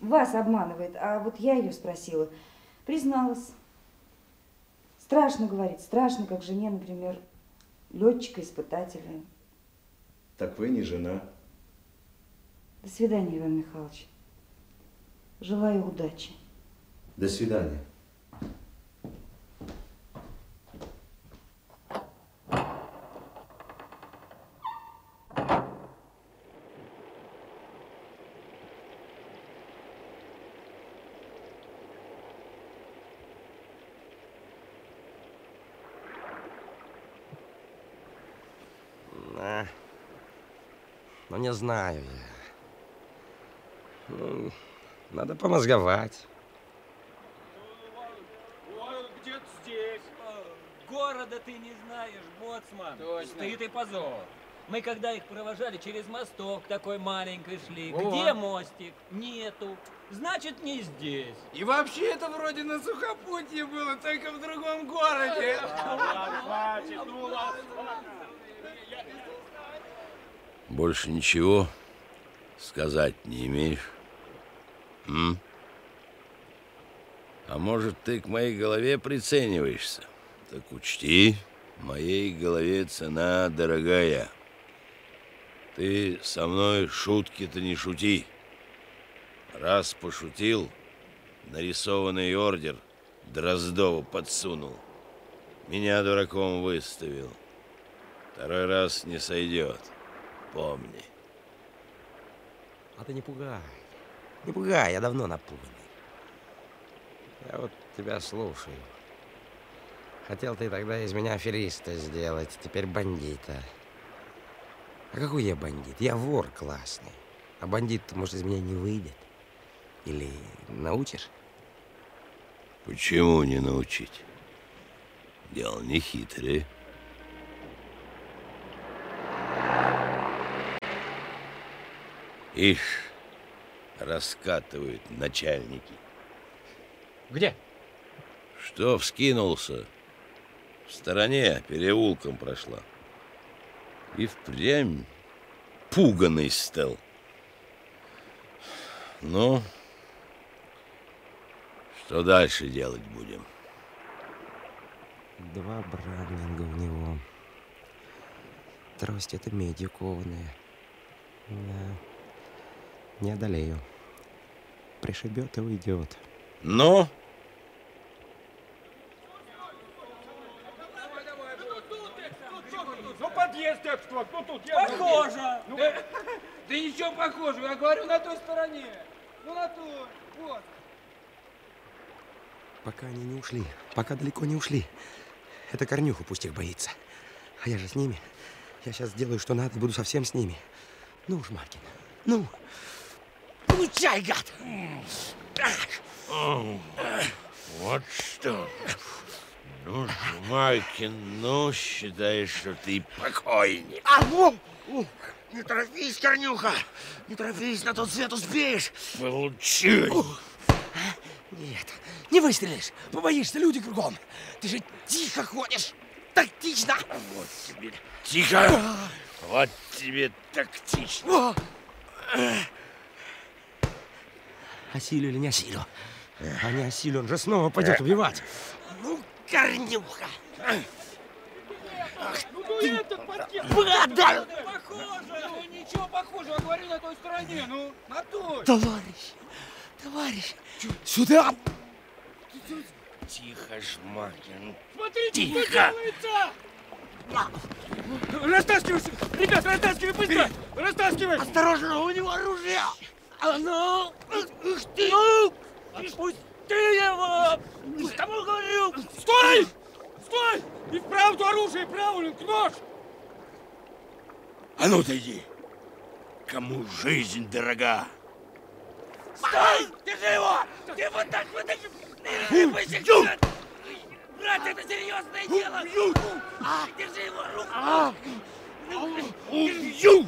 вас 0.00 0.34
обманывает, 0.34 0.96
а 0.96 1.20
вот 1.20 1.38
я 1.38 1.54
ее 1.54 1.72
спросила. 1.72 2.28
Призналась. 2.86 3.52
Страшно, 5.14 5.46
говорит, 5.46 5.80
страшно, 5.80 6.26
как 6.26 6.42
жене, 6.42 6.70
например, 6.70 7.20
летчика-испытателя. 7.92 9.22
Так 10.36 10.58
вы 10.58 10.70
не 10.70 10.82
жена. 10.82 11.22
До 12.82 12.88
свидания, 12.88 13.38
Иван 13.38 13.58
Михайлович. 13.58 14.08
Желаю 15.40 15.86
удачи. 15.86 16.32
До 17.16 17.28
свидания. 17.28 17.78
А, 39.46 39.66
ну, 41.28 41.33
не 41.44 41.52
знаю 41.52 42.02
я. 42.02 42.30
Ну, 44.08 44.50
надо 45.10 45.34
помозговать. 45.34 46.26
Где-то 49.20 49.44
здесь. 49.62 50.00
Города 50.88 51.38
ты 51.40 51.52
не 51.52 51.72
знаешь, 51.86 52.24
боцман. 52.40 52.96
Точно. 52.98 53.26
Стыд 53.26 53.60
и 53.60 53.68
позор. 53.68 54.24
Мы 54.68 54.80
когда 54.80 55.12
их 55.12 55.26
провожали 55.26 55.76
через 55.76 56.06
мосток 56.08 56.62
такой 56.66 56.98
маленькой 56.98 57.60
шли. 57.66 57.92
О. 57.92 57.98
Где 57.98 58.32
мостик? 58.32 58.94
Нету. 59.10 59.76
Значит, 60.10 60.62
не 60.62 60.80
здесь. 60.80 61.36
И 61.52 61.62
вообще 61.62 62.12
это 62.12 62.30
вроде 62.30 62.62
на 62.62 62.82
сухопутье 62.82 63.66
было, 63.66 63.96
только 63.96 64.32
в 64.32 64.40
другом 64.40 64.86
городе. 64.86 65.58
Больше 70.74 71.08
ничего 71.08 71.68
сказать 72.58 73.14
не 73.26 73.46
имеешь? 73.46 73.92
М? 75.06 75.38
А 77.46 77.58
может, 77.58 77.94
ты 78.02 78.18
к 78.20 78.26
моей 78.26 78.56
голове 78.56 78.98
прицениваешься? 78.98 80.02
Так 80.50 80.72
учти, 80.72 81.36
моей 81.78 82.34
голове 82.34 82.86
цена 82.86 83.50
дорогая. 83.50 84.28
Ты 85.76 86.18
со 86.24 86.48
мной 86.48 86.88
шутки-то 86.88 87.60
не 87.60 87.76
шути. 87.76 88.26
Раз 89.52 89.94
пошутил, 89.94 90.68
нарисованный 91.52 92.34
ордер 92.34 92.76
Дроздову 93.32 94.02
подсунул. 94.02 94.76
Меня 95.68 96.02
дураком 96.02 96.64
выставил. 96.64 97.30
Второй 98.32 98.66
раз 98.66 99.04
не 99.04 99.20
сойдет. 99.20 99.93
Помни. 100.54 101.04
А 102.96 103.04
ты 103.04 103.12
не 103.12 103.20
пугай. 103.20 103.60
Не 104.44 104.52
пугай, 104.52 104.92
я 104.92 105.00
давно 105.00 105.26
напуганный. 105.26 105.68
Я 107.50 107.58
вот 107.58 107.72
тебя 107.96 108.20
слушаю. 108.20 108.76
Хотел 110.28 110.54
ты 110.54 110.70
тогда 110.70 111.02
из 111.02 111.12
меня 111.12 111.34
афериста 111.34 111.94
сделать, 111.96 112.56
теперь 112.62 112.86
бандита. 112.86 113.62
А 115.12 115.18
какой 115.18 115.42
я 115.42 115.56
бандит? 115.56 115.96
Я 115.98 116.14
вор 116.14 116.48
классный. 116.48 117.12
А 117.60 117.66
бандит, 117.66 118.02
может, 118.12 118.34
из 118.34 118.42
меня 118.44 118.60
не 118.60 118.74
выйдет. 118.74 119.14
Или 120.04 120.30
научишь? 120.68 121.28
Почему 122.84 123.42
не 123.42 123.58
научить? 123.58 124.22
Дело 125.50 125.80
не 125.80 125.98
хитрое. 125.98 126.64
Ишь, 132.54 133.10
раскатывают 133.98 135.02
начальники. 135.10 135.92
Где? 137.30 137.54
Что 138.62 138.96
вскинулся? 138.96 139.86
В 140.86 140.92
стороне 140.92 141.64
переулком 141.66 142.36
прошла. 142.36 142.78
И 144.16 144.26
впрямь 144.26 145.04
пуганый 145.90 146.48
стал. 146.48 146.96
Ну, 149.20 149.60
что 152.04 152.22
дальше 152.22 152.68
делать 152.68 153.02
будем? 153.02 153.44
Два 155.54 155.82
браунинга 155.82 156.62
у 156.62 156.76
него. 156.76 157.18
Трость 159.00 159.34
это 159.34 159.52
медью 159.52 159.90
кованая. 159.90 160.54
Да. 161.48 162.13
Не 163.20 163.32
одолею. 163.32 163.78
Пришибет 165.00 165.56
и 165.58 165.60
уйдет. 165.60 166.16
Ну? 166.62 167.06
Ну, 173.18 173.30
подъезд 173.30 173.80
вот, 174.10 174.26
ну 174.32 174.44
тут 174.44 174.66
я... 174.66 174.86
Похоже. 174.86 175.62
Ну, 175.68 175.76
да, 175.76 176.02
да 176.68 176.74
ничего 176.74 177.12
похожего, 177.12 177.66
я 177.66 177.74
говорю, 177.76 178.06
на 178.06 178.18
той 178.18 178.36
стороне. 178.38 178.86
Ну, 179.44 179.54
на 179.54 179.68
той, 179.68 180.06
вот. 180.40 180.62
Пока 182.82 183.06
они 183.06 183.24
не 183.24 183.38
ушли, 183.38 183.64
пока 183.94 184.14
далеко 184.14 184.44
не 184.44 184.56
ушли. 184.56 184.84
Это 185.72 185.86
Корнюху 185.86 186.24
пусть 186.24 186.44
их 186.44 186.54
боится. 186.54 186.90
А 187.64 187.68
я 187.68 187.78
же 187.78 187.88
с 187.88 187.94
ними. 187.94 188.18
Я 188.84 188.92
сейчас 188.92 189.10
сделаю, 189.10 189.38
что 189.38 189.54
надо, 189.54 189.76
и 189.76 189.80
буду 189.80 189.92
совсем 189.92 190.24
с 190.24 190.34
ними. 190.34 190.56
Ну, 191.28 191.42
Жмакин, 191.42 191.80
ну. 192.26 192.46
Получай, 193.74 194.20
гад! 194.20 194.52
Вот 197.80 198.02
что. 198.16 198.68
Ну, 199.84 200.08
Жмакин, 200.46 201.40
ну, 201.40 201.72
считай, 201.72 202.46
что 202.46 202.74
ты 202.84 203.04
покойник. 203.20 204.00
А, 204.04 204.22
вон! 204.26 204.58
Не 205.52 205.62
торопись, 205.62 206.18
Корнюха! 206.18 206.72
Не 207.28 207.34
торопись, 207.34 207.84
на 207.84 207.94
тот 207.94 208.10
свет 208.10 208.32
успеешь! 208.32 208.92
Получай! 209.18 210.08
Нет, 211.50 211.86
не 212.30 212.40
выстрелишь. 212.40 212.92
Побоишься, 213.10 213.58
люди 213.58 213.80
кругом. 213.80 214.16
Ты 214.60 214.68
же 214.68 214.82
тихо 215.06 215.44
ходишь. 215.44 215.92
Тактично. 216.32 216.96
Вот 217.34 217.46
тебе 217.66 217.92
тихо. 218.22 218.96
Вот 219.48 219.68
тебе 219.96 220.30
тактично. 220.52 221.54
Осилю 224.94 225.28
или 225.28 225.38
не 225.38 225.48
осилю? 225.48 225.84
А 226.62 226.70
не 226.70 226.84
осилю, 226.84 227.20
он 227.20 227.28
же 227.28 227.36
снова 227.36 227.68
пойдет 227.68 228.00
убивать. 228.00 228.42
Ну, 229.02 229.18
Корнюха! 229.50 230.26
Ну, 232.52 232.62
ну 233.70 233.82
этот! 233.82 234.48
Похоже. 234.64 235.48
Ну, 235.48 235.64
ничего 235.64 236.06
похожего, 236.06 236.56
говорю, 236.58 236.86
на 236.86 236.98
той 237.00 237.14
стороне, 237.16 237.64
ну, 237.68 237.92
на 238.08 238.22
той. 238.22 238.64
Товарищ, 238.64 239.32
товарищ, 240.00 240.54
сюда! 241.04 241.52
Тихо, 243.26 243.80
Жмакин. 243.80 244.76
Смотрите, 244.94 245.46
Тихо. 245.46 245.60
что 245.60 245.72
делается! 245.72 246.52
Растаскивайся! 248.44 249.10
Ребят, 249.38 249.64
растаскивай 249.64 250.12
быстро! 250.12 250.50
Растаскивай! 250.76 251.38
Осторожно, 251.38 251.98
у 251.98 252.10
него 252.10 252.30
оружие! 252.30 252.78
А 253.40 253.58
ну! 253.58 254.06
Ух 254.06 254.80
ты! 254.94 255.10
Отпусти 255.94 256.34
его! 256.70 257.60
Кому 258.16 258.42
говорю? 258.44 258.92
Стой! 259.18 259.66
Стой! 260.24 260.62
И 260.92 260.98
вправду 260.98 261.46
оружие, 261.46 261.86
правильно, 261.86 262.34
нож! 262.40 262.72
А 264.78 264.88
ну, 264.88 265.00
отойди. 265.00 265.42
Кому 266.46 266.84
жизнь 267.02 267.48
дорога? 267.50 268.06
Стой! 269.36 269.88
Держи 270.04 270.26
его! 270.26 270.58
Ты 270.96 271.10
вот 271.10 271.30
так 271.30 271.46
вот 271.52 271.66
так... 271.66 271.78
Не 272.50 272.64
рыпайся, 272.64 273.02
брат! 274.38 274.66
Это 274.66 274.88
серьезное 274.88 275.46
дело! 275.48 275.82
А, 276.60 276.86
держи 276.98 277.20
его 277.20 277.42
руку! 277.54 278.14
Убью! 279.50 280.26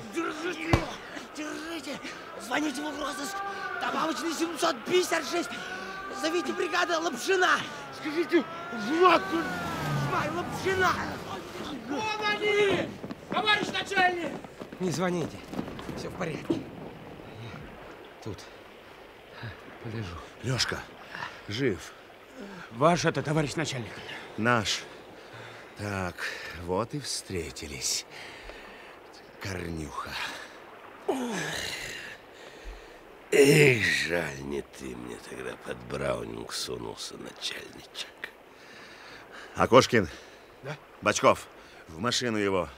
Звоните 2.57 2.81
в 2.81 3.01
розыск! 3.01 3.37
Добавочный 3.83 4.33
756! 4.33 5.51
Зовите 6.23 6.55
бригада 6.55 6.99
Лапшина! 6.99 7.59
Скажите, 8.01 8.43
Жмак, 8.89 9.23
Жмай 10.09 10.31
Лапшина! 10.31 10.91
Вон 11.87 12.27
они! 12.27 12.89
Товарищ 13.31 13.67
начальник! 13.69 14.33
Не 14.81 14.91
звоните. 14.91 15.37
Все 15.99 16.09
в 16.09 16.15
порядке. 16.15 16.63
Тут. 18.25 18.39
Полежу. 19.85 20.17
Лёшка, 20.43 20.81
жив. 21.49 21.93
Ваш 22.71 23.05
это, 23.05 23.23
товарищ 23.23 23.55
начальник. 23.57 23.93
Наш. 24.39 24.81
Так, 25.77 26.15
вот 26.65 26.95
и 26.95 27.01
встретились. 27.01 28.07
Корнюха. 29.43 30.11
Эх, 33.33 33.83
жаль, 34.09 34.41
не 34.43 34.63
ты 34.63 34.85
мне 34.85 35.17
тогда 35.29 35.57
под 35.65 35.77
Браунинг 35.91 36.53
сунулся, 36.53 37.15
начальничек. 37.19 38.09
Акошкин. 39.57 40.09
Да? 40.63 40.77
Бочков, 41.03 41.49
в 41.89 41.99
машину 41.99 42.39
его. 42.39 42.69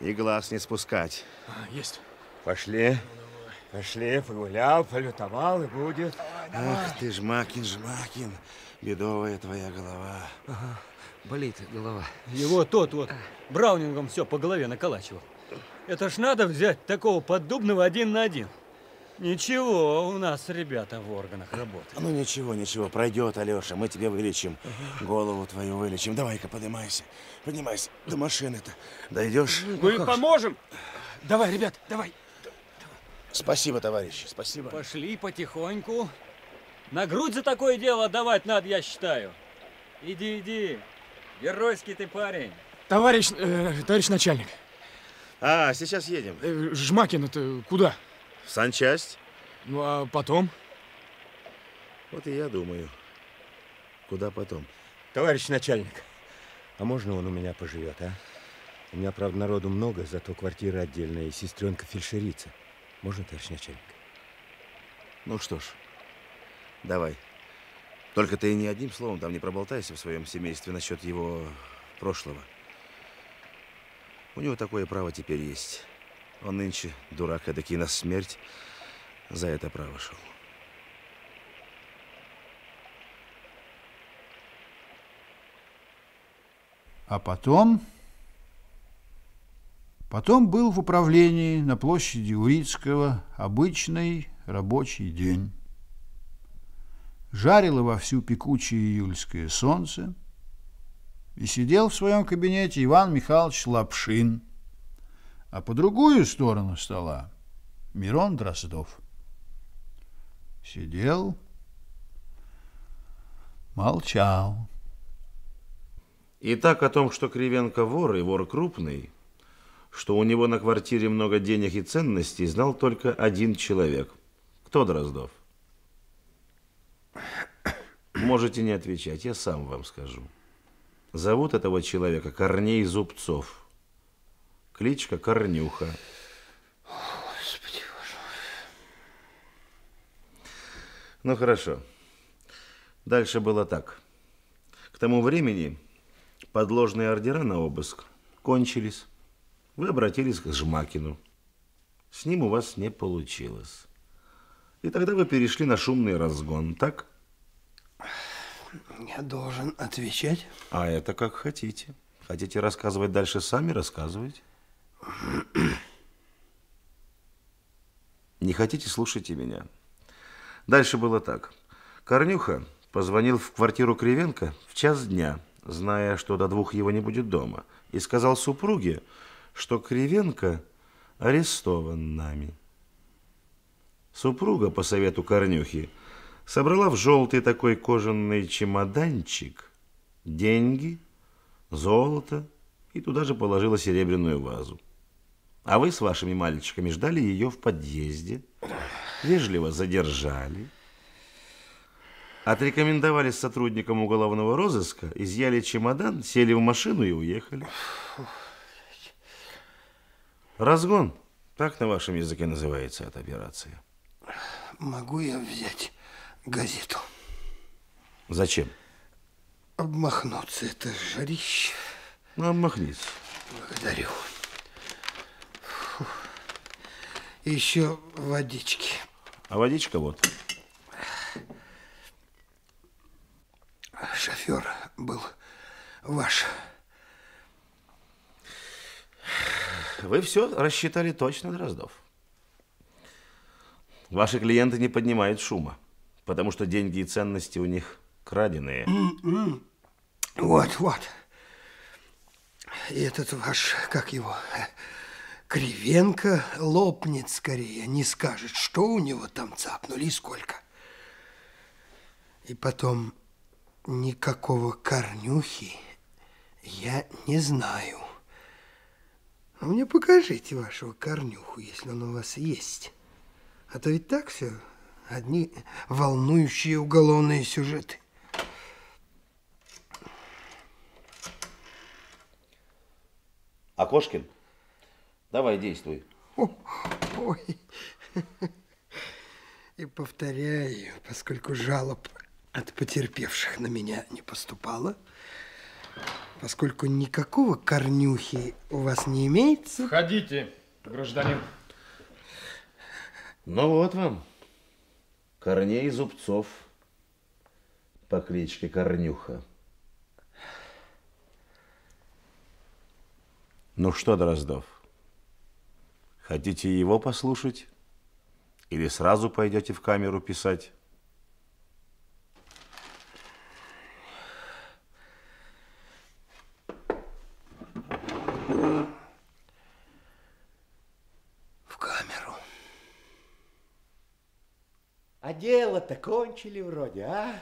И 0.00 0.12
глаз 0.12 0.50
не 0.50 0.58
спускать. 0.58 1.24
А, 1.48 1.52
есть. 1.72 2.00
Пошли. 2.44 2.98
Пошли, 3.72 4.20
погулял, 4.20 4.84
полютовал 4.84 5.62
и 5.62 5.66
будет. 5.66 6.14
Ах 6.54 6.98
ты, 6.98 7.10
Жмакин, 7.10 7.64
Жмакин. 7.64 8.32
Бедовая 8.80 9.38
твоя 9.38 9.70
голова. 9.70 10.22
Ага, 10.46 10.80
болит 11.24 11.56
голова. 11.72 12.04
Его 12.28 12.64
тот 12.64 12.92
вот 12.94 13.10
Браунингом 13.50 14.08
все 14.08 14.24
по 14.24 14.38
голове 14.38 14.66
наколачивал. 14.68 15.20
Это 15.86 16.08
ж 16.10 16.18
надо 16.18 16.46
взять 16.46 16.84
такого 16.86 17.20
поддубного 17.20 17.84
один 17.84 18.12
на 18.12 18.22
один. 18.22 18.48
Ничего, 19.18 20.10
у 20.10 20.18
нас 20.18 20.48
ребята 20.48 21.00
в 21.00 21.12
органах 21.12 21.52
работают. 21.52 21.98
Ну 21.98 22.10
ничего, 22.10 22.54
ничего, 22.54 22.88
пройдет, 22.88 23.36
Алеша. 23.36 23.74
Мы 23.74 23.88
тебе 23.88 24.08
вылечим. 24.08 24.56
Голову 25.00 25.44
твою 25.46 25.76
вылечим. 25.76 26.14
Давай-ка 26.14 26.46
поднимайся. 26.46 27.02
Поднимайся. 27.44 27.90
До 28.06 28.16
машины-то. 28.16 28.70
Дойдешь? 29.10 29.64
Мы 29.82 30.04
поможем. 30.04 30.56
Давай, 31.24 31.52
ребят, 31.52 31.74
давай. 31.88 32.12
Спасибо, 33.32 33.80
товарищи, 33.80 34.26
спасибо. 34.28 34.70
Пошли 34.70 35.16
потихоньку. 35.16 36.08
На 36.92 37.06
грудь 37.06 37.34
за 37.34 37.42
такое 37.42 37.76
дело 37.76 38.08
давать 38.08 38.46
надо, 38.46 38.68
я 38.68 38.80
считаю. 38.80 39.32
Иди, 40.02 40.38
иди. 40.38 40.78
Геройский 41.42 41.94
ты 41.94 42.06
парень. 42.06 42.52
Товарищ, 42.88 43.30
э, 43.36 43.82
товарищ 43.86 44.08
начальник. 44.08 44.46
А, 45.40 45.74
сейчас 45.74 46.08
едем. 46.08 46.36
Э, 46.40 46.70
Жмакин, 46.72 47.24
это 47.24 47.62
куда? 47.68 47.94
В 48.48 48.50
санчасть. 48.50 49.18
Ну, 49.66 49.82
а 49.82 50.06
потом? 50.06 50.48
Вот 52.10 52.26
и 52.26 52.34
я 52.34 52.48
думаю. 52.48 52.88
Куда 54.08 54.30
потом? 54.30 54.64
Товарищ 55.12 55.48
начальник, 55.48 56.02
а 56.78 56.86
можно 56.86 57.14
он 57.14 57.26
у 57.26 57.30
меня 57.30 57.52
поживет, 57.52 58.00
а? 58.00 58.10
У 58.92 58.96
меня, 58.96 59.12
правда, 59.12 59.36
народу 59.36 59.68
много, 59.68 60.06
зато 60.06 60.32
квартира 60.32 60.80
отдельная 60.80 61.24
и 61.24 61.30
сестренка 61.30 61.84
фельдшерица. 61.84 62.48
Можно, 63.02 63.24
товарищ 63.24 63.50
начальник? 63.50 63.82
Ну 65.26 65.38
что 65.38 65.60
ж, 65.60 65.64
давай. 66.84 67.16
Только 68.14 68.38
ты 68.38 68.54
ни 68.54 68.66
одним 68.66 68.90
словом 68.92 69.18
там 69.18 69.30
не 69.30 69.40
проболтайся 69.40 69.92
в 69.92 69.98
своем 69.98 70.24
семействе 70.24 70.72
насчет 70.72 71.04
его 71.04 71.46
прошлого. 72.00 72.40
У 74.36 74.40
него 74.40 74.56
такое 74.56 74.86
право 74.86 75.12
теперь 75.12 75.40
есть. 75.40 75.84
Он 76.44 76.56
нынче 76.56 76.92
дурак 77.10 77.48
эдакий 77.48 77.76
на 77.76 77.86
смерть 77.86 78.38
за 79.30 79.48
это 79.48 79.70
право 79.70 79.98
шел. 79.98 80.16
А 87.06 87.18
потом... 87.18 87.80
Потом 90.10 90.48
был 90.48 90.70
в 90.70 90.78
управлении 90.78 91.60
на 91.60 91.76
площади 91.76 92.32
Урицкого 92.32 93.22
обычный 93.36 94.28
рабочий 94.46 95.10
день. 95.10 95.52
Жарило 97.30 97.82
вовсю 97.82 98.22
пекучее 98.22 98.80
июльское 98.80 99.48
солнце, 99.48 100.14
и 101.36 101.44
сидел 101.44 101.90
в 101.90 101.94
своем 101.94 102.24
кабинете 102.24 102.82
Иван 102.82 103.12
Михайлович 103.12 103.66
Лапшин, 103.66 104.42
а 105.50 105.60
по 105.60 105.74
другую 105.74 106.24
сторону 106.26 106.76
стола 106.76 107.30
Мирон 107.94 108.36
Дроздов. 108.36 109.00
Сидел, 110.64 111.36
молчал. 113.74 114.68
И 116.40 116.54
так 116.56 116.82
о 116.82 116.90
том, 116.90 117.10
что 117.10 117.28
Кривенко 117.28 117.84
вор 117.84 118.14
и 118.16 118.22
вор 118.22 118.46
крупный, 118.46 119.10
что 119.90 120.16
у 120.16 120.24
него 120.24 120.46
на 120.46 120.58
квартире 120.58 121.08
много 121.08 121.38
денег 121.38 121.74
и 121.74 121.82
ценностей, 121.82 122.46
знал 122.46 122.74
только 122.74 123.12
один 123.12 123.54
человек. 123.54 124.12
Кто 124.64 124.84
Дроздов? 124.84 125.30
Можете 128.14 128.62
не 128.62 128.72
отвечать, 128.72 129.24
я 129.24 129.34
сам 129.34 129.64
вам 129.64 129.84
скажу. 129.84 130.22
Зовут 131.12 131.54
этого 131.54 131.80
человека 131.80 132.30
Корней 132.30 132.84
Зубцов. 132.84 133.67
Кличка 134.78 135.18
Корнюха. 135.18 135.86
Господи, 136.84 137.82
боже 137.96 138.14
Ну, 141.24 141.36
хорошо. 141.36 141.82
Дальше 143.04 143.40
было 143.40 143.66
так. 143.66 144.00
К 144.92 144.98
тому 144.98 145.20
времени 145.20 145.76
подложные 146.52 147.10
ордера 147.10 147.42
на 147.42 147.58
обыск 147.58 148.04
кончились. 148.42 149.06
Вы 149.74 149.88
обратились 149.88 150.38
к 150.38 150.52
Жмакину. 150.52 151.18
С 152.12 152.24
ним 152.24 152.44
у 152.44 152.48
вас 152.48 152.76
не 152.76 152.88
получилось. 152.88 153.86
И 154.82 154.90
тогда 154.90 155.16
вы 155.16 155.26
перешли 155.26 155.66
на 155.66 155.76
шумный 155.76 156.16
разгон, 156.16 156.76
так? 156.76 157.06
Я 159.08 159.22
должен 159.22 159.74
отвечать? 159.76 160.46
А 160.70 160.86
это 160.86 161.14
как 161.14 161.34
хотите. 161.34 161.94
Хотите 162.28 162.60
рассказывать 162.60 163.10
дальше 163.10 163.40
сами, 163.40 163.72
рассказывайте. 163.72 164.40
Не 168.40 168.52
хотите, 168.52 168.88
слушайте 168.88 169.34
меня. 169.34 169.66
Дальше 170.66 170.96
было 170.98 171.20
так. 171.20 171.52
Корнюха 172.04 172.64
позвонил 172.92 173.38
в 173.38 173.52
квартиру 173.52 173.94
Кривенко 173.94 174.54
в 174.66 174.74
час 174.74 175.06
дня, 175.06 175.40
зная, 175.64 176.16
что 176.16 176.36
до 176.36 176.48
двух 176.48 176.74
его 176.74 176.90
не 176.90 177.00
будет 177.00 177.28
дома, 177.28 177.64
и 177.92 178.00
сказал 178.00 178.36
супруге, 178.36 179.02
что 179.52 179.78
Кривенко 179.78 180.62
арестован 181.18 182.16
нами. 182.16 182.54
Супруга, 184.12 184.70
по 184.70 184.82
совету 184.82 185.22
Корнюхи, 185.22 185.90
собрала 186.44 186.90
в 186.90 186.96
желтый 186.96 187.40
такой 187.40 187.76
кожаный 187.76 188.46
чемоданчик 188.46 189.70
деньги, 190.24 190.98
золото 191.70 192.46
и 192.94 193.00
туда 193.00 193.24
же 193.24 193.34
положила 193.34 193.78
серебряную 193.78 194.40
вазу. 194.40 194.80
А 195.68 195.78
вы 195.78 195.92
с 195.92 196.00
вашими 196.00 196.32
мальчиками 196.32 196.88
ждали 196.88 197.20
ее 197.20 197.50
в 197.50 197.60
подъезде, 197.60 198.40
вежливо 199.22 199.70
задержали, 199.70 200.66
отрекомендовались 202.46 203.38
сотрудникам 203.38 204.00
уголовного 204.00 204.56
розыска, 204.56 205.12
изъяли 205.14 205.60
чемодан, 205.60 206.22
сели 206.22 206.54
в 206.54 206.60
машину 206.60 207.02
и 207.02 207.12
уехали. 207.12 207.68
Разгон. 210.56 211.12
Так 211.58 211.78
на 211.80 211.86
вашем 211.86 212.14
языке 212.14 212.46
называется 212.46 213.04
эта 213.04 213.20
операция. 213.20 213.78
Могу 214.78 215.20
я 215.20 215.38
взять 215.38 215.92
газету? 216.46 216.98
Зачем? 218.30 218.70
Обмахнуться, 219.76 220.64
это 220.64 220.88
жарище. 221.14 221.74
Ну, 222.36 222.48
обмахнись. 222.48 223.04
Благодарю. 223.52 224.08
Еще 227.48 227.98
водички. 228.14 228.92
А 229.48 229.56
водичка 229.56 229.98
вот. 229.98 230.20
Шофер 234.14 234.68
был 234.98 235.22
ваш. 236.02 236.44
Вы 240.02 240.20
все 240.20 240.54
рассчитали 240.54 241.12
точно, 241.12 241.50
Дроздов. 241.50 241.90
Ваши 244.10 244.38
клиенты 244.40 244.78
не 244.78 244.88
поднимают 244.88 245.40
шума, 245.40 245.78
потому 246.26 246.50
что 246.50 246.66
деньги 246.66 246.98
и 246.98 247.04
ценности 247.04 247.58
у 247.58 247.64
них 247.64 247.98
краденые. 248.24 248.84
М-м. 248.84 249.66
Вот, 250.36 250.78
вот. 250.78 251.00
И 252.90 253.00
этот 253.00 253.32
ваш, 253.32 253.74
как 253.90 254.12
его, 254.12 254.36
Кривенко 255.48 256.44
лопнет 256.58 257.30
скорее, 257.30 257.86
не 257.86 258.04
скажет, 258.04 258.50
что 258.50 258.82
у 258.82 258.98
него 258.98 259.28
там 259.28 259.56
цапнули 259.56 260.04
и 260.04 260.10
сколько. 260.10 260.56
И 262.44 262.54
потом, 262.54 263.14
никакого 263.86 264.72
корнюхи 264.72 265.74
я 266.62 267.06
не 267.26 267.38
знаю. 267.38 267.98
А 269.58 269.64
мне 269.64 269.86
покажите 269.86 270.54
вашего 270.54 270.92
корнюху, 270.92 271.60
если 271.60 271.88
он 271.88 272.02
у 272.02 272.12
вас 272.12 272.36
есть. 272.36 272.92
А 273.70 273.78
то 273.78 273.88
ведь 273.88 274.06
так 274.06 274.28
все, 274.28 274.52
одни 275.08 275.50
волнующие 275.88 276.78
уголовные 276.78 277.42
сюжеты. 277.42 277.96
Окошкин, 283.76 284.28
давай 285.30 285.58
действуй. 285.58 286.04
Ой. 286.36 287.58
И 289.76 289.86
повторяю, 289.86 290.92
поскольку 291.06 291.54
жалоб 291.54 292.08
от 292.52 292.72
потерпевших 292.72 293.60
на 293.60 293.68
меня 293.68 294.06
не 294.10 294.22
поступало, 294.22 294.96
поскольку 296.40 296.86
никакого 296.86 297.54
корнюхи 297.54 298.54
у 298.70 298.78
вас 298.78 299.06
не 299.06 299.26
имеется... 299.28 299.86
Входите, 299.86 300.52
гражданин. 300.84 301.40
Ну 303.46 303.68
вот 303.68 303.94
вам, 303.94 304.24
Корней 305.38 305.88
Зубцов 305.90 306.46
по 308.08 308.20
кличке 308.20 308.68
Корнюха. 308.68 309.42
Ну 313.76 313.92
что, 313.92 314.16
Дроздов, 314.16 314.64
хотите 316.28 316.68
его 316.68 316.98
послушать? 316.98 317.66
Или 318.68 318.88
сразу 318.88 319.30
пойдете 319.30 319.72
в 319.72 319.80
камеру 319.80 320.20
писать? 320.20 320.72
В 331.66 331.78
камеру. 331.78 332.34
А 335.22 335.32
дело-то 335.32 335.96
кончили 335.96 336.60
вроде, 336.60 337.04
а? 337.04 337.40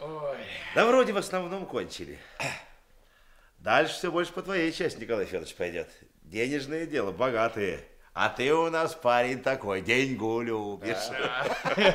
Ой. 0.00 0.38
Да 0.74 0.86
вроде 0.86 1.12
в 1.12 1.18
основном 1.18 1.66
кончили. 1.66 2.18
Дальше 3.58 3.92
все 3.92 4.10
больше 4.10 4.32
по 4.32 4.40
твоей 4.40 4.72
части, 4.72 5.00
Николай 5.00 5.26
Федорович, 5.26 5.54
пойдет. 5.54 5.90
Денежное 6.22 6.86
дело, 6.86 7.12
богатые. 7.12 7.84
А 8.18 8.30
ты 8.30 8.50
у 8.54 8.70
нас 8.70 8.94
парень 8.94 9.42
такой, 9.42 9.82
деньгу 9.82 10.40
любишь. 10.40 10.96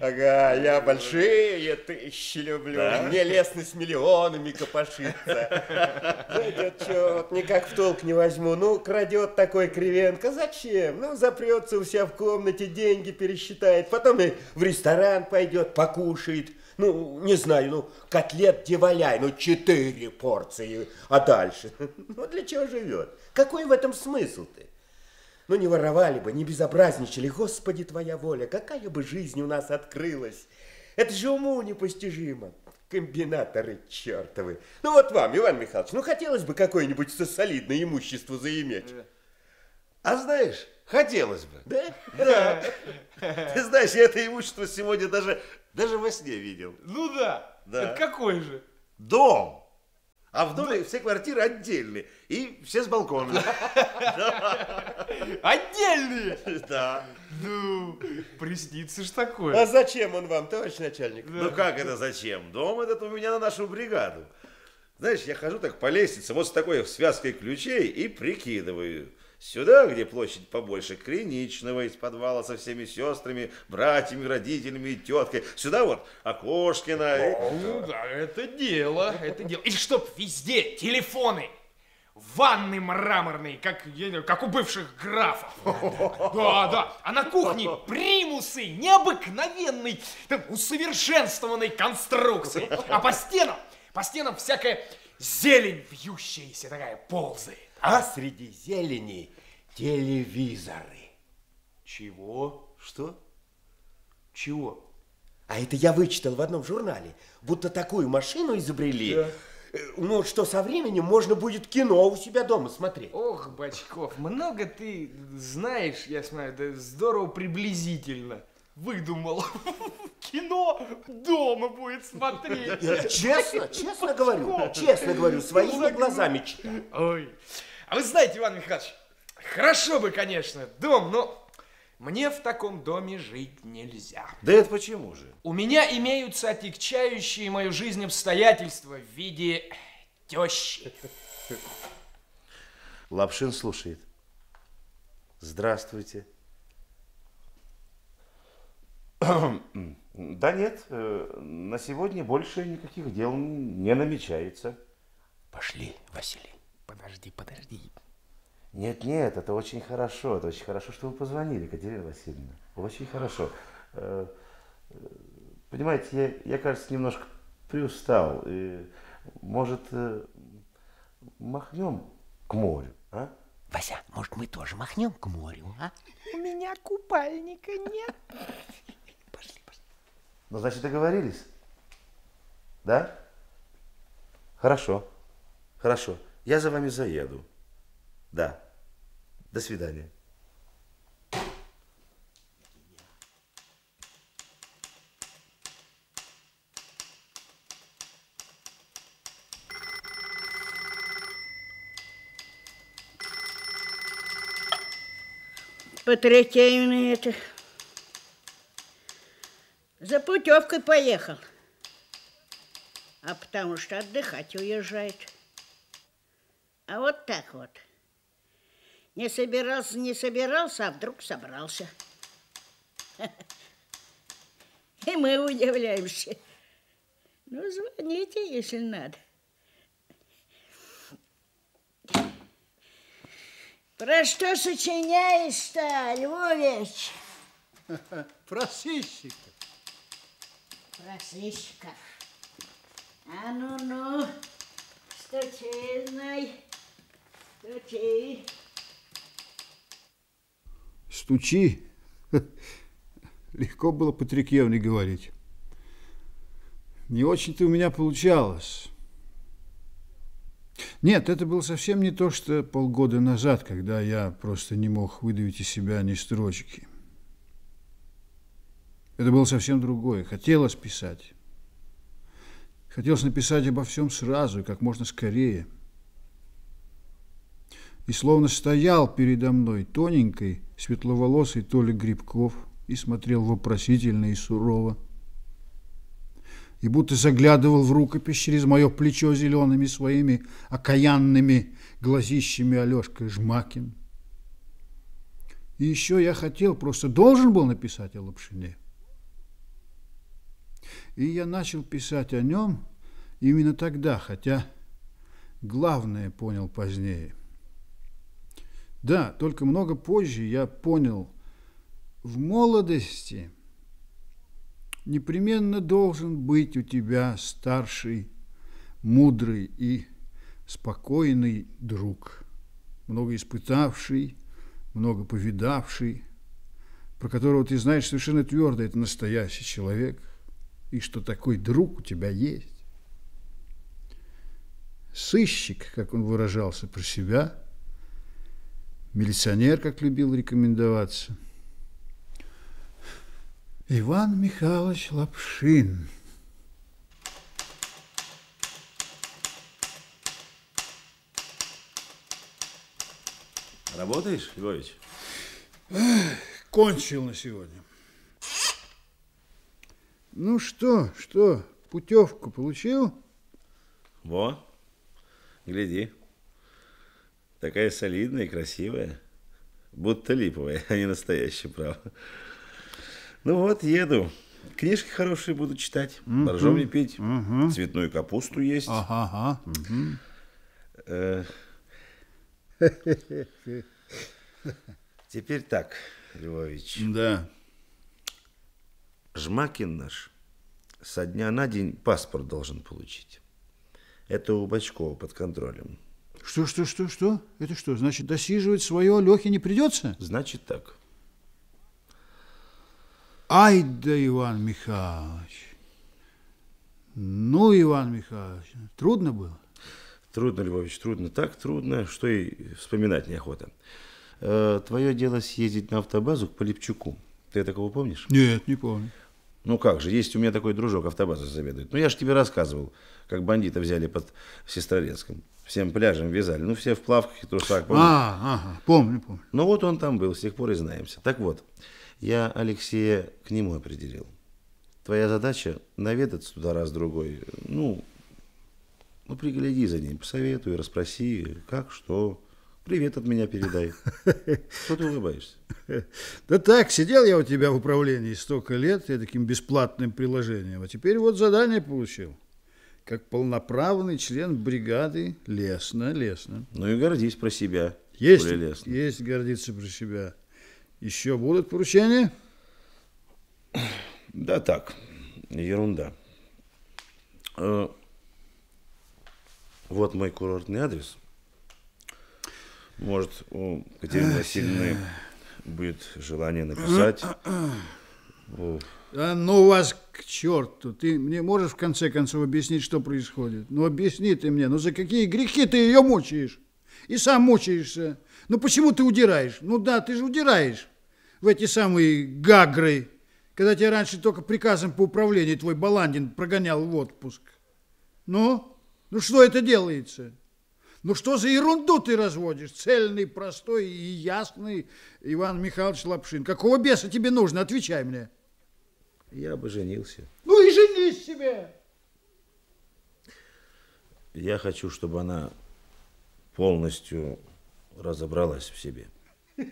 Ага, 0.00 0.54
я 0.54 0.80
большие 0.80 1.76
тысячи 1.76 2.38
люблю. 2.38 2.76
Да? 2.76 3.02
Мне 3.02 3.22
лестно 3.22 3.62
с 3.62 3.74
миллионами 3.74 4.50
копошиться. 4.50 6.24
Зайдет 6.30 6.80
что, 6.80 7.28
никак 7.30 7.66
в 7.68 7.74
толк 7.74 8.02
не 8.02 8.14
возьму. 8.14 8.54
Ну, 8.54 8.78
крадет 8.78 9.36
такой 9.36 9.68
Кривенко, 9.68 10.32
зачем? 10.32 11.00
Ну, 11.00 11.16
запрется 11.16 11.76
у 11.76 11.84
себя 11.84 12.06
в 12.06 12.16
комнате, 12.16 12.66
деньги 12.66 13.10
пересчитает. 13.10 13.90
Потом 13.90 14.20
и 14.20 14.32
в 14.54 14.62
ресторан 14.62 15.24
пойдет, 15.24 15.74
покушает. 15.74 16.48
Ну, 16.78 17.20
не 17.20 17.36
знаю, 17.36 17.70
ну, 17.70 17.90
котлет 18.10 18.64
диваляй, 18.64 19.18
ну, 19.18 19.30
четыре 19.30 20.10
порции. 20.10 20.88
А 21.08 21.20
дальше? 21.20 21.72
Ну, 22.08 22.26
для 22.26 22.44
чего 22.44 22.66
живет? 22.66 23.10
Какой 23.32 23.64
в 23.64 23.72
этом 23.72 23.92
смысл-то? 23.92 24.62
Ну, 25.48 25.56
не 25.56 25.68
воровали 25.68 26.18
бы, 26.18 26.32
не 26.32 26.44
безобразничали. 26.44 27.28
Господи, 27.28 27.84
твоя 27.84 28.16
воля, 28.16 28.46
какая 28.46 28.90
бы 28.90 29.02
жизнь 29.02 29.40
у 29.40 29.46
нас 29.46 29.70
открылась. 29.70 30.48
Это 30.96 31.12
же 31.12 31.30
уму 31.30 31.62
непостижимо. 31.62 32.52
Комбинаторы 32.90 33.80
чертовы. 33.88 34.60
Ну, 34.82 34.92
вот 34.92 35.10
вам, 35.12 35.36
Иван 35.36 35.58
Михайлович, 35.58 35.92
ну, 35.92 36.02
хотелось 36.02 36.42
бы 36.42 36.54
какое-нибудь 36.54 37.10
солидное 37.12 37.82
имущество 37.82 38.38
заиметь. 38.38 38.92
А 40.02 40.16
знаешь, 40.16 40.68
хотелось 40.84 41.44
бы. 41.44 41.60
Да? 41.64 41.94
Да. 42.16 42.62
Ты 43.54 43.64
знаешь, 43.64 43.92
я 43.92 44.04
это 44.04 44.24
имущество 44.24 44.66
сегодня 44.68 45.08
даже, 45.08 45.42
даже 45.76 45.98
во 45.98 46.10
сне 46.10 46.36
видел. 46.36 46.74
Ну 46.84 47.14
да. 47.14 47.54
Да. 47.66 47.82
Это 47.82 47.98
какой 47.98 48.40
же? 48.40 48.64
Дом. 48.96 49.62
А 50.32 50.46
в 50.46 50.54
доме 50.54 50.84
все 50.84 51.00
квартиры 51.00 51.42
отдельные. 51.42 52.06
И 52.28 52.62
все 52.64 52.82
с 52.82 52.88
балконами. 52.88 53.38
Отдельные? 55.42 56.38
Да. 56.68 57.04
Ну, 57.42 57.98
приснится 58.38 59.02
ж 59.02 59.10
такое. 59.10 59.62
А 59.62 59.66
зачем 59.66 60.14
он 60.14 60.26
вам, 60.26 60.48
товарищ 60.48 60.78
начальник? 60.78 61.26
Ну 61.28 61.50
как 61.52 61.78
это 61.78 61.96
зачем? 61.96 62.52
Дом 62.52 62.80
этот 62.80 63.02
у 63.02 63.10
меня 63.10 63.32
на 63.32 63.38
нашу 63.38 63.66
бригаду. 63.66 64.24
Знаешь, 64.98 65.22
я 65.22 65.34
хожу 65.34 65.58
так 65.58 65.78
по 65.78 65.90
лестнице, 65.90 66.32
вот 66.32 66.48
с 66.48 66.50
такой 66.50 66.86
связкой 66.86 67.32
ключей 67.32 67.86
и 67.86 68.08
прикидываю. 68.08 69.10
Сюда, 69.52 69.86
где 69.86 70.04
площадь 70.04 70.48
побольше, 70.48 70.96
Криничного 70.96 71.86
из 71.86 71.94
подвала 71.94 72.42
со 72.42 72.56
всеми 72.56 72.84
сестрами, 72.84 73.52
братьями, 73.68 74.26
родителями 74.26 74.88
и 74.88 74.96
теткой. 74.96 75.44
Сюда 75.54 75.84
вот 75.84 76.04
Окошкина. 76.24 77.52
Ну 77.62 77.86
да, 77.86 78.04
это 78.06 78.48
дело, 78.48 79.14
это 79.22 79.44
дело. 79.44 79.62
И 79.62 79.70
чтоб 79.70 80.10
везде 80.18 80.74
телефоны, 80.74 81.48
ванны 82.16 82.80
мраморные, 82.80 83.58
как, 83.58 83.86
я 83.94 84.06
не 84.06 84.10
знаю, 84.10 84.24
как 84.24 84.42
у 84.42 84.48
бывших 84.48 84.92
графов. 85.00 85.52
Да, 85.64 86.66
да. 86.66 86.96
А 87.04 87.12
на 87.12 87.22
кухне 87.22 87.70
примусы 87.86 88.66
необыкновенной, 88.66 90.00
там, 90.26 90.42
усовершенствованной 90.48 91.68
конструкции. 91.68 92.68
А 92.88 92.98
по 92.98 93.12
стенам, 93.12 93.56
по 93.92 94.02
стенам 94.02 94.34
всякая 94.34 94.84
зелень 95.20 95.86
вьющаяся 95.88 96.68
такая 96.68 96.96
ползает. 97.08 97.60
А 97.80 98.02
среди 98.02 98.50
зелени 98.50 99.30
телевизоры. 99.76 101.10
Чего? 101.84 102.74
Что? 102.78 103.16
Чего? 104.32 104.82
А 105.46 105.60
это 105.60 105.76
я 105.76 105.92
вычитал 105.92 106.34
в 106.34 106.40
одном 106.40 106.64
журнале, 106.64 107.14
будто 107.42 107.68
такую 107.70 108.08
машину 108.08 108.56
изобрели, 108.56 109.14
Да. 109.14 109.28
ну, 109.96 110.22
что 110.24 110.44
со 110.44 110.62
временем 110.62 111.04
можно 111.04 111.34
будет 111.36 111.68
кино 111.68 112.08
у 112.08 112.16
себя 112.16 112.42
дома 112.42 112.68
смотреть. 112.68 113.10
Ох, 113.14 113.50
Бочков, 113.50 114.18
много 114.18 114.66
ты 114.66 115.12
знаешь, 115.36 116.06
я 116.06 116.22
смотрю, 116.24 116.54
да 116.72 116.80
здорово 116.80 117.26
приблизительно. 117.28 118.42
Выдумал. 118.74 119.44
Кино 120.20 120.86
дома 121.06 121.68
будет 121.68 122.04
смотреть. 122.04 122.80
Честно, 123.10 123.68
честно 123.68 124.12
говорю, 124.14 124.70
честно 124.74 125.14
говорю, 125.14 125.40
своими 125.40 125.90
глазами 125.92 126.42
читаю. 126.44 126.84
Ой. 126.92 127.34
А 127.86 127.94
вы 127.94 128.02
знаете, 128.02 128.38
Иван 128.38 128.56
Михайлович, 128.56 128.92
хорошо 129.54 130.00
бы, 130.00 130.10
конечно, 130.10 130.66
дом, 130.78 131.10
но 131.10 131.48
мне 131.98 132.30
в 132.30 132.42
таком 132.42 132.84
доме 132.84 133.18
жить 133.18 133.64
нельзя. 133.64 134.26
Да 134.42 134.52
это 134.52 134.68
почему 134.68 135.14
же? 135.14 135.32
У 135.42 135.52
меня 135.52 135.96
имеются 135.96 136.50
отягчающие 136.50 137.50
мою 137.50 137.72
жизнь 137.72 138.04
обстоятельства 138.04 138.96
в 138.96 139.16
виде 139.16 139.70
тещи. 140.26 140.92
Лапшин 143.10 143.52
слушает. 143.52 144.00
Здравствуйте. 145.40 146.26
Да 150.16 150.50
нет, 150.52 150.86
э, 150.88 151.38
на 151.38 151.78
сегодня 151.78 152.24
больше 152.24 152.64
никаких 152.64 153.12
дел 153.12 153.34
не 153.34 153.94
намечается. 153.94 154.78
Пошли, 155.50 155.94
Василий. 156.14 156.54
Подожди, 156.86 157.30
подожди. 157.30 157.92
Нет, 158.76 159.04
нет, 159.04 159.38
это 159.38 159.54
очень 159.54 159.80
хорошо. 159.80 160.36
Это 160.36 160.48
очень 160.48 160.66
хорошо, 160.66 160.92
что 160.92 161.08
вы 161.08 161.16
позвонили, 161.16 161.64
Екатерина 161.64 162.04
Васильевна. 162.04 162.52
Очень 162.76 163.06
хорошо. 163.06 163.50
Э, 163.94 164.26
э, 164.90 164.94
Понимаете, 165.70 166.42
я, 166.44 166.56
я 166.56 166.58
кажется, 166.58 166.92
немножко 166.92 167.24
приустал. 167.70 168.42
И, 168.44 168.86
может, 169.40 169.80
э, 169.92 170.26
махнем 171.38 172.04
к 172.46 172.52
морю, 172.52 172.92
а? 173.12 173.34
Вася, 173.72 173.98
может, 174.08 174.36
мы 174.36 174.46
тоже 174.46 174.76
махнем 174.76 175.10
к 175.10 175.26
морю, 175.26 175.74
а? 175.80 175.90
У 176.34 176.36
меня 176.36 176.74
купальника 176.82 177.70
нет. 177.72 178.14
Ну, 180.50 180.58
значит, 180.58 180.82
договорились? 180.82 181.46
Да? 182.84 183.18
Хорошо. 184.56 185.08
Хорошо. 185.78 186.18
Я 186.44 186.60
за 186.60 186.70
вами 186.70 186.88
заеду. 186.88 187.42
Да. 188.32 188.65
До 189.56 189.62
свидания. 189.62 190.10
Патриотеевны 206.04 207.14
это. 207.14 207.32
За 210.00 210.20
путевкой 210.20 210.82
поехал. 210.82 211.38
А 213.22 213.34
потому 213.34 213.78
что 213.78 213.96
отдыхать 213.96 214.54
уезжает. 214.54 215.16
А 216.88 217.00
вот 217.00 217.24
так 217.24 217.54
вот. 217.54 217.70
Не 219.16 219.30
собирался, 219.30 219.98
не 219.98 220.12
собирался, 220.12 220.88
а 220.88 220.90
вдруг 220.90 221.22
собрался. 221.22 221.88
И 225.06 225.16
мы 225.16 225.38
удивляемся. 225.38 226.36
Ну, 227.46 227.62
звоните, 227.70 228.46
если 228.54 228.78
надо. 228.78 229.16
Про 233.96 234.26
что 234.26 234.54
сочиняешь-то, 234.54 236.14
Львович? 236.18 237.12
Про 238.46 238.66
сыщика. 238.66 239.34
Про 240.98 241.18
сыщика. 241.20 241.88
А 243.26 243.52
ну-ну, 243.52 244.26
стучи, 245.18 246.06
знай, 246.06 246.60
стучи. 247.62 248.44
Стучи. 251.16 251.80
Легко 253.54 253.90
было 253.90 254.12
Патрикевне 254.12 254.78
говорить. 254.78 255.30
Не 257.08 257.24
очень-то 257.24 257.64
у 257.64 257.68
меня 257.68 257.90
получалось. 257.90 258.88
Нет, 261.00 261.30
это 261.30 261.46
было 261.46 261.62
совсем 261.62 262.02
не 262.02 262.10
то, 262.10 262.28
что 262.28 262.62
полгода 262.62 263.18
назад, 263.20 263.64
когда 263.64 263.98
я 263.98 264.30
просто 264.30 264.76
не 264.76 264.90
мог 264.90 265.22
выдавить 265.22 265.58
из 265.58 265.68
себя 265.68 266.02
ни 266.02 266.12
строчки. 266.12 266.86
Это 269.16 269.32
было 269.32 269.46
совсем 269.46 269.80
другое. 269.80 270.22
Хотелось 270.22 270.74
писать. 270.74 271.32
Хотелось 272.88 273.22
написать 273.22 273.66
обо 273.66 273.84
всем 273.84 274.10
сразу 274.10 274.60
и 274.60 274.64
как 274.64 274.82
можно 274.82 275.06
скорее. 275.06 275.66
И 278.06 278.12
словно 278.12 278.48
стоял 278.48 279.12
передо 279.12 279.52
мной 279.52 279.84
тоненький, 279.84 280.62
светловолосый 280.76 281.62
Толя 281.62 281.92
Грибков 281.92 282.54
и 282.86 282.94
смотрел 282.94 283.42
вопросительно 283.42 284.30
и 284.30 284.34
сурово. 284.34 284.96
И 286.80 286.88
будто 286.88 287.16
заглядывал 287.16 287.82
в 287.82 287.90
рукопись 287.90 288.36
через 288.36 288.64
мое 288.64 288.88
плечо 288.90 289.34
зелеными 289.34 289.86
своими 289.86 290.44
окаянными 290.68 291.74
глазищами 292.00 292.78
Алешка 292.78 293.28
Жмакин. 293.28 293.94
И 295.78 295.84
еще 295.84 296.22
я 296.22 296.32
хотел, 296.32 296.76
просто 296.76 297.08
должен 297.08 297.52
был 297.52 297.64
написать 297.64 298.14
о 298.14 298.22
Лапшине. 298.22 298.76
И 301.16 301.26
я 301.26 301.44
начал 301.44 301.82
писать 301.82 302.32
о 302.34 302.40
нем 302.40 302.86
именно 303.40 303.74
тогда, 303.74 304.18
хотя 304.18 304.66
главное 305.60 306.30
понял 306.30 306.68
позднее. 306.68 307.34
Да, 309.06 309.30
только 309.30 309.64
много 309.64 309.94
позже 309.94 310.42
я 310.42 310.66
понял, 310.66 311.32
в 312.24 312.38
молодости 312.38 313.52
непременно 315.04 315.80
должен 315.80 316.40
быть 316.44 316.76
у 316.76 316.82
тебя 316.82 317.36
старший, 317.38 318.28
мудрый 319.02 319.70
и 319.78 320.08
спокойный 320.66 321.68
друг, 321.78 322.42
много 323.06 323.36
испытавший, 323.36 324.36
много 324.92 325.22
повидавший, 325.22 326.24
про 327.20 327.28
которого 327.28 327.64
ты 327.64 327.78
знаешь 327.78 328.08
совершенно 328.08 328.42
твердо, 328.42 328.82
это 328.82 328.98
настоящий 328.98 329.64
человек, 329.64 330.20
и 330.90 330.98
что 330.98 331.20
такой 331.20 331.58
друг 331.58 332.00
у 332.00 332.02
тебя 332.02 332.30
есть. 332.30 332.74
Сыщик, 335.14 335.92
как 335.94 336.12
он 336.12 336.24
выражался 336.24 336.88
про 336.88 337.04
себя, 337.04 337.62
милиционер, 339.16 339.80
как 339.80 340.02
любил 340.02 340.34
рекомендоваться. 340.34 341.34
Иван 343.88 344.38
Михайлович 344.38 345.10
Лапшин. 345.10 346.06
Работаешь, 353.96 354.50
Львович? 354.54 354.94
Эх, 355.88 356.38
кончил 356.70 357.24
на 357.24 357.32
сегодня. 357.32 357.82
Ну 360.32 360.58
что, 360.58 361.10
что, 361.16 361.66
путевку 361.88 362.50
получил? 362.50 363.14
Во, 364.24 364.62
гляди. 365.64 366.12
Такая 367.66 367.90
солидная 367.90 368.44
и 368.44 368.48
красивая. 368.48 369.18
Будто 369.90 370.34
липовая, 370.34 370.84
а 370.88 370.94
не 370.96 371.04
настоящая, 371.06 371.68
право. 371.68 371.98
Ну 373.42 373.56
вот, 373.56 373.82
еду. 373.82 374.30
Книжки 374.76 375.08
хорошие 375.08 375.56
буду 375.56 375.74
читать, 375.74 376.20
Мгм. 376.26 376.44
боржоми 376.46 376.84
пить, 376.84 377.18
Мгм. 377.18 377.72
цветную 377.72 378.08
капусту 378.08 378.60
есть. 378.60 378.86
Ага. 378.88 379.60
Э, 381.06 381.42
Теперь 385.28 385.62
так, 385.62 385.92
Львович. 386.34 387.00
Да. 387.08 387.50
Жмакин 389.34 389.96
наш 389.96 390.30
со 391.02 391.26
дня 391.26 391.50
на 391.50 391.66
день 391.66 391.96
паспорт 391.96 392.46
должен 392.46 392.80
получить. 392.80 393.40
Это 394.28 394.54
у 394.54 394.68
Бачкова 394.68 395.16
под 395.16 395.32
контролем. 395.32 395.98
Что, 396.46 396.64
что, 396.64 396.84
что, 396.84 397.08
что? 397.08 397.42
Это 397.58 397.74
что, 397.74 397.96
значит, 397.96 398.26
досиживать 398.26 398.80
свое 398.80 399.20
Лехе 399.20 399.50
не 399.50 399.58
придется? 399.58 400.16
Значит 400.20 400.64
так. 400.64 400.96
Ай 403.48 403.82
да, 403.82 404.26
Иван 404.26 404.64
Михайлович. 404.64 405.74
Ну, 407.16 407.78
Иван 407.78 408.12
Михайлович, 408.12 408.72
трудно 408.96 409.32
было? 409.32 409.58
Трудно, 410.32 410.62
Львович, 410.62 410.98
трудно. 411.00 411.30
Так 411.30 411.56
трудно, 411.56 412.06
что 412.06 412.28
и 412.28 412.74
вспоминать 412.74 413.26
неохота. 413.26 413.70
Э, 414.40 414.80
Твое 414.86 415.14
дело 415.14 415.40
съездить 415.40 415.90
на 415.90 415.98
автобазу 415.98 416.46
к 416.46 416.54
Полипчуку. 416.54 417.18
Ты 417.52 417.64
такого 417.64 417.90
помнишь? 417.90 418.26
Нет, 418.30 418.68
не 418.68 418.76
помню. 418.76 419.10
Ну 419.64 419.78
как 419.78 420.00
же, 420.00 420.10
есть 420.10 420.36
у 420.36 420.38
меня 420.38 420.52
такой 420.52 420.74
дружок, 420.74 421.06
автобазу 421.06 421.44
заведует. 421.44 421.90
Ну 421.90 421.98
я 421.98 422.08
же 422.08 422.16
тебе 422.16 422.34
рассказывал, 422.34 422.92
как 423.26 423.42
бандита 423.42 423.80
взяли 423.80 424.06
под 424.06 424.32
Сестрорецком. 424.64 425.42
Всем 425.66 425.90
пляжем 425.90 426.30
вязали. 426.30 426.62
Ну 426.62 426.76
все 426.76 426.94
в 426.94 427.00
плавках 427.00 427.42
и 427.42 427.46
трусах. 427.46 427.86
помнишь? 427.86 428.04
А, 428.04 428.38
ага, 428.40 428.80
помню, 428.86 429.20
помню. 429.20 429.42
Ну 429.50 429.66
вот 429.66 429.82
он 429.82 429.98
там 429.98 430.16
был, 430.16 430.32
с 430.32 430.40
тех 430.40 430.54
пор 430.54 430.70
и 430.70 430.74
знаемся. 430.74 431.20
Так 431.24 431.40
вот, 431.40 431.64
я 432.20 432.52
Алексея 432.54 433.30
к 433.44 433.50
нему 433.50 433.74
определил. 433.74 434.26
Твоя 435.04 435.28
задача 435.28 435.80
наведаться 435.96 436.54
туда 436.54 436.72
раз-другой. 436.72 437.40
Ну, 437.64 438.04
ну, 439.26 439.36
пригляди 439.36 439.86
за 439.86 439.98
ним, 439.98 440.18
посоветуй, 440.18 440.76
расспроси, 440.76 441.58
как, 441.68 441.90
что. 441.90 442.40
Привет 442.84 443.16
от 443.16 443.26
меня 443.26 443.48
передай. 443.48 443.92
Что 444.84 444.96
ты 444.96 445.04
улыбаешься? 445.04 445.56
Да 446.48 446.58
так, 446.58 446.92
сидел 446.92 447.24
я 447.24 447.38
у 447.38 447.42
тебя 447.42 447.72
в 447.72 447.76
управлении 447.76 448.34
столько 448.34 448.74
лет, 448.74 449.08
я 449.08 449.18
таким 449.18 449.46
бесплатным 449.46 450.12
приложением, 450.12 450.82
а 450.82 450.88
теперь 450.88 451.18
вот 451.18 451.36
задание 451.36 451.80
получил. 451.80 452.36
Как 453.06 453.24
полноправный 453.26 454.18
член 454.18 454.56
бригады 454.60 455.36
лесно, 455.46 456.12
лесно. 456.12 456.66
Ну 456.72 456.88
и 456.88 456.98
гордись 456.98 457.36
про 457.36 457.50
себя. 457.50 457.96
Есть, 458.14 458.44
есть 458.84 459.22
гордиться 459.22 459.72
про 459.72 459.86
себя. 459.86 460.34
Еще 461.00 461.38
будут 461.38 461.70
поручения? 461.70 462.32
Да 464.32 464.58
так, 464.58 464.92
ерунда. 465.50 466.12
Э, 467.56 467.86
Вот 469.88 470.14
мой 470.14 470.32
курортный 470.32 470.80
адрес. 470.80 471.16
Может, 472.98 473.30
у 473.50 473.84
Катерины 474.00 474.38
Васильевны 474.38 474.96
будет 475.64 476.10
желание 476.16 476.64
написать. 476.64 477.22
А 479.18 479.34
ну 479.34 479.66
вас 479.66 479.96
к 480.12 480.24
черту. 480.24 480.92
Ты 480.92 481.18
мне 481.18 481.40
можешь 481.40 481.72
в 481.72 481.76
конце 481.76 482.10
концов 482.10 482.42
объяснить, 482.42 482.82
что 482.82 483.00
происходит? 483.00 483.70
Ну 483.70 483.86
объясни 483.86 484.34
ты 484.34 484.50
мне, 484.50 484.68
ну 484.68 484.76
за 484.76 484.92
какие 484.92 485.24
грехи 485.24 485.64
ты 485.64 485.78
ее 485.78 486.02
мучаешь? 486.02 486.60
И 487.08 487.16
сам 487.16 487.42
мучаешься. 487.42 488.20
Ну 488.48 488.60
почему 488.60 488.92
ты 488.92 489.02
удираешь? 489.02 489.56
Ну 489.62 489.78
да, 489.78 490.02
ты 490.02 490.16
же 490.16 490.22
удираешь 490.22 490.86
в 491.40 491.46
эти 491.46 491.64
самые 491.64 492.26
гагры, 492.26 493.08
когда 493.54 493.74
тебя 493.74 493.90
раньше 493.90 494.20
только 494.20 494.42
приказом 494.42 494.92
по 494.92 495.02
управлению 495.02 495.58
твой 495.58 495.74
Баландин 495.74 496.28
прогонял 496.28 496.84
в 496.84 496.94
отпуск. 496.94 497.40
Ну, 498.26 498.76
ну 499.08 499.20
что 499.20 499.42
это 499.42 499.62
делается? 499.62 500.34
Ну 501.02 501.14
что 501.14 501.38
за 501.38 501.48
ерунду 501.48 502.00
ты 502.00 502.18
разводишь? 502.18 502.72
Цельный, 502.72 503.26
простой 503.26 503.86
и 503.86 504.10
ясный 504.10 504.90
Иван 505.22 505.62
Михайлович 505.62 506.04
Лапшин. 506.04 506.44
Какого 506.44 506.76
беса 506.76 507.08
тебе 507.08 507.30
нужно? 507.30 507.62
Отвечай 507.62 508.04
мне. 508.04 508.28
Я 509.36 509.54
бы 509.54 509.68
женился. 509.68 510.26
Ну 510.46 510.66
и 510.66 510.70
женись 510.70 511.26
себе. 511.26 511.70
Я 514.32 514.56
хочу, 514.56 514.88
чтобы 514.88 515.20
она 515.20 515.52
полностью 516.54 517.38
разобралась 517.98 518.70
в 518.70 518.78
себе. 518.78 519.08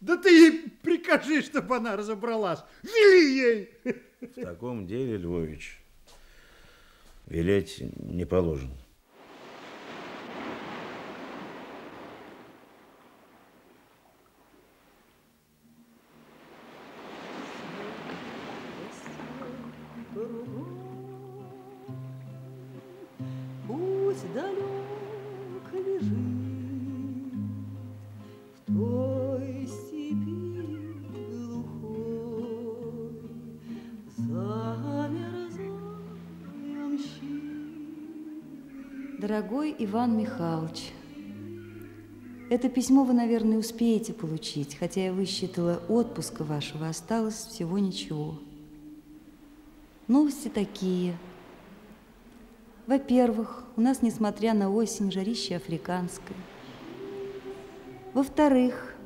Да 0.00 0.16
ты 0.16 0.30
ей 0.30 0.70
прикажи, 0.82 1.42
чтобы 1.42 1.76
она 1.76 1.94
разобралась. 1.94 2.60
Вели 2.82 3.36
ей. 3.36 3.94
В 4.20 4.40
таком 4.42 4.86
деле, 4.86 5.18
Львович, 5.18 5.78
велеть 7.26 7.80
не 7.96 8.24
положено. 8.24 8.74
Иван 39.80 40.18
Михайлович, 40.18 40.92
это 42.50 42.68
письмо 42.68 43.04
вы, 43.04 43.12
наверное, 43.12 43.58
успеете 43.58 44.12
получить, 44.12 44.76
хотя 44.76 45.04
я 45.04 45.12
высчитала 45.12 45.80
отпуска 45.88 46.42
вашего, 46.42 46.88
осталось 46.88 47.46
всего 47.46 47.78
ничего. 47.78 48.40
Новости 50.08 50.48
такие. 50.48 51.16
Во-первых, 52.88 53.62
у 53.76 53.80
нас, 53.80 54.02
несмотря 54.02 54.52
на 54.52 54.68
осень, 54.68 55.12
жарище 55.12 55.54
африканское. 55.54 56.36
Во-вторых, 58.14 58.96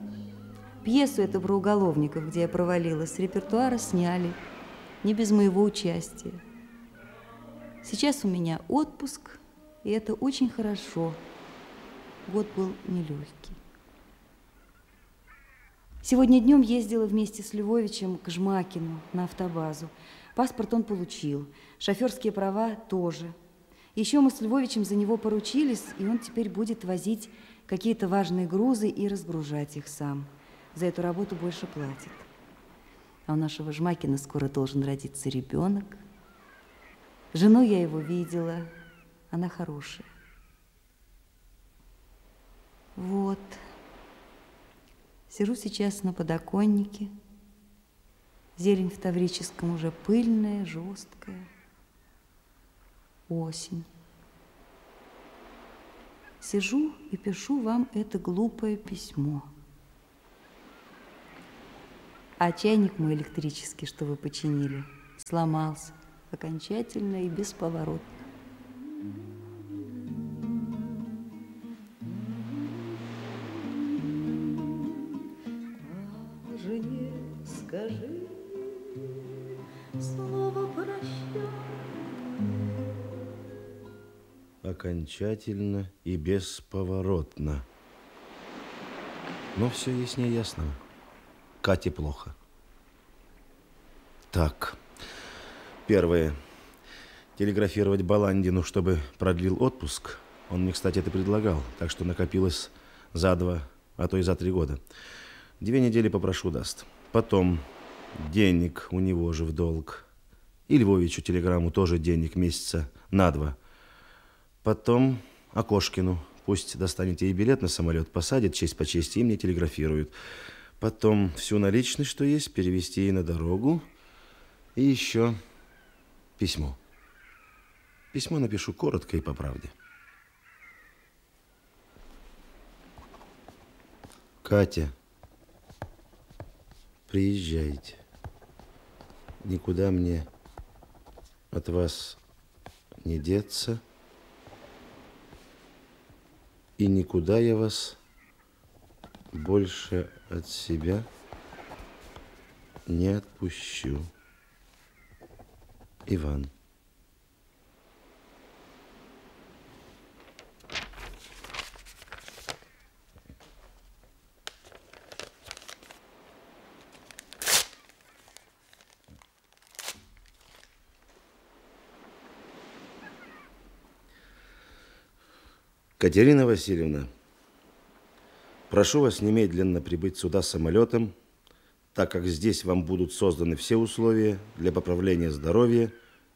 пьесу 0.85 1.21
эту 1.21 1.39
про 1.39 1.55
уголовников, 1.55 2.31
где 2.31 2.43
я 2.43 2.49
провалилась, 2.49 3.13
с 3.13 3.19
репертуара 3.19 3.77
сняли, 3.77 4.33
не 5.05 5.13
без 5.13 5.33
моего 5.33 5.63
участия. 5.63 6.33
Сейчас 7.85 8.25
у 8.25 8.29
меня 8.29 8.63
отпуск, 8.69 9.39
и 9.85 9.91
это 9.91 10.15
очень 10.15 10.49
хорошо. 10.49 11.15
Год 12.29 12.47
был 12.57 12.73
нелегкий. 12.87 13.53
Сегодня 16.03 16.41
днем 16.41 16.63
ездила 16.63 17.07
вместе 17.07 17.43
с 17.43 17.53
Львовичем 17.53 18.19
к 18.19 18.29
Жмакину 18.29 19.01
на 19.13 19.25
автобазу. 19.25 19.89
Паспорт 20.35 20.75
он 20.75 20.83
получил, 20.83 21.47
шоферские 21.79 22.33
права 22.33 22.75
тоже. 22.75 23.33
Еще 23.95 24.21
мы 24.21 24.31
с 24.31 24.41
Львовичем 24.41 24.85
за 24.85 24.97
него 24.97 25.17
поручились, 25.17 25.85
и 25.99 26.07
он 26.07 26.19
теперь 26.19 26.49
будет 26.49 26.85
возить 26.85 27.29
какие-то 27.67 28.09
важные 28.09 28.47
грузы 28.47 28.89
и 28.89 29.07
разгружать 29.07 29.77
их 29.77 29.87
сам. 29.87 30.25
За 30.75 30.87
эту 30.87 31.03
работу 31.03 31.37
больше 31.37 31.67
платит. 31.67 32.11
А 33.27 33.35
у 33.35 33.37
нашего 33.37 33.73
Жмакина 33.73 34.17
скоро 34.17 34.49
должен 34.49 34.83
родиться 34.83 35.29
ребенок. 35.29 35.85
Жену 37.35 37.63
я 37.63 37.81
его 37.81 38.01
видела, 38.01 38.57
она 39.33 39.49
хорошая. 39.49 40.07
Вот. 42.95 43.41
Сижу 45.29 45.57
сейчас 45.57 46.03
на 46.03 46.13
подоконнике. 46.13 47.09
Зелень 48.59 48.91
в 48.91 48.99
Таврическом 48.99 49.75
уже 49.75 49.91
пыльная, 49.91 50.67
жесткая. 50.67 51.49
Осень. 53.31 53.85
Сижу 56.39 56.95
и 57.11 57.17
пишу 57.17 57.63
вам 57.63 57.89
это 57.95 58.19
глупое 58.19 58.77
письмо. 58.77 59.43
А 62.37 62.53
чайник 62.53 62.99
мой 62.99 63.15
электрический, 63.15 63.87
что 63.87 64.05
вы 64.05 64.17
починили, 64.17 64.85
сломался 65.17 65.95
окончательно 66.31 67.25
и 67.25 67.31
бесповоротно. 67.31 68.22
Окончательно 84.63 85.91
и 86.05 86.17
бесповоротно. 86.17 87.65
Но 89.57 89.69
все 89.71 89.91
яснее 89.91 90.35
ясного. 90.35 90.71
Кате 91.61 91.91
плохо. 91.91 92.35
Так, 94.31 94.77
первое. 95.87 96.35
Телеграфировать 97.43 98.03
Баландину, 98.03 98.63
чтобы 98.63 99.01
продлил 99.19 99.61
отпуск. 99.61 100.17
Он 100.49 100.63
мне, 100.63 100.71
кстати, 100.71 101.01
это 101.01 101.11
предлагал, 101.11 101.61
так 101.81 101.91
что 101.91 102.05
накопилось 102.05 102.71
за 103.15 103.35
два, 103.35 103.69
а 103.97 104.07
то 104.07 104.17
и 104.17 104.23
за 104.23 104.37
три 104.37 104.53
года. 104.53 104.79
Две 105.59 105.81
недели 105.81 106.09
попрошу 106.09 106.53
даст. 106.53 106.87
Потом 107.11 107.59
денег 108.33 108.87
у 108.93 109.01
него 109.01 109.33
же 109.33 109.45
в 109.45 109.53
долг. 109.53 110.05
И 110.69 110.79
Львовичу 110.79 111.21
телеграмму 111.21 111.73
тоже 111.73 111.99
денег 111.99 112.37
месяца 112.37 112.89
на 113.11 113.33
два. 113.33 113.57
Потом 114.63 115.19
Окошкину. 115.51 116.25
Пусть 116.47 116.79
достанет 116.79 117.23
ей 117.23 117.33
билет 117.33 117.61
на 117.61 117.67
самолет, 117.67 118.09
посадит 118.09 118.55
честь 118.55 118.77
по 118.77 118.87
чести 118.87 119.19
и 119.19 119.25
мне 119.25 119.37
телеграфируют. 119.37 120.13
Потом 120.79 121.33
всю 121.35 121.59
наличность, 121.59 122.09
что 122.09 122.23
есть, 122.23 122.55
перевести 122.55 123.01
ей 123.01 123.11
на 123.11 123.25
дорогу. 123.25 123.83
И 124.77 124.85
еще 124.85 125.35
письмо. 126.39 126.79
Письмо 128.13 128.39
напишу 128.39 128.75
коротко 128.75 129.17
и 129.17 129.23
по 129.23 129.33
правде. 129.33 129.71
Катя, 134.43 134.93
приезжайте. 137.09 137.97
Никуда 139.45 139.91
мне 139.91 140.27
от 141.51 141.71
вас 141.71 142.19
не 143.05 143.19
деться. 143.19 143.81
И 146.77 146.87
никуда 146.87 147.39
я 147.39 147.57
вас 147.57 147.97
больше 149.33 150.11
от 150.29 150.47
себя 150.47 151.03
не 152.87 153.09
отпущу. 153.09 154.05
Иван. 156.07 156.51
Катерина 176.03 176.47
Васильевна, 176.47 177.07
прошу 178.71 179.03
вас 179.03 179.23
немедленно 179.23 179.81
прибыть 179.81 180.19
сюда 180.19 180.43
самолетом, 180.43 181.15
так 181.95 182.11
как 182.11 182.27
здесь 182.27 182.65
вам 182.65 182.83
будут 182.83 183.13
созданы 183.13 183.55
все 183.55 183.77
условия 183.77 184.37
для 184.57 184.73
поправления 184.73 185.31
здоровья 185.31 185.93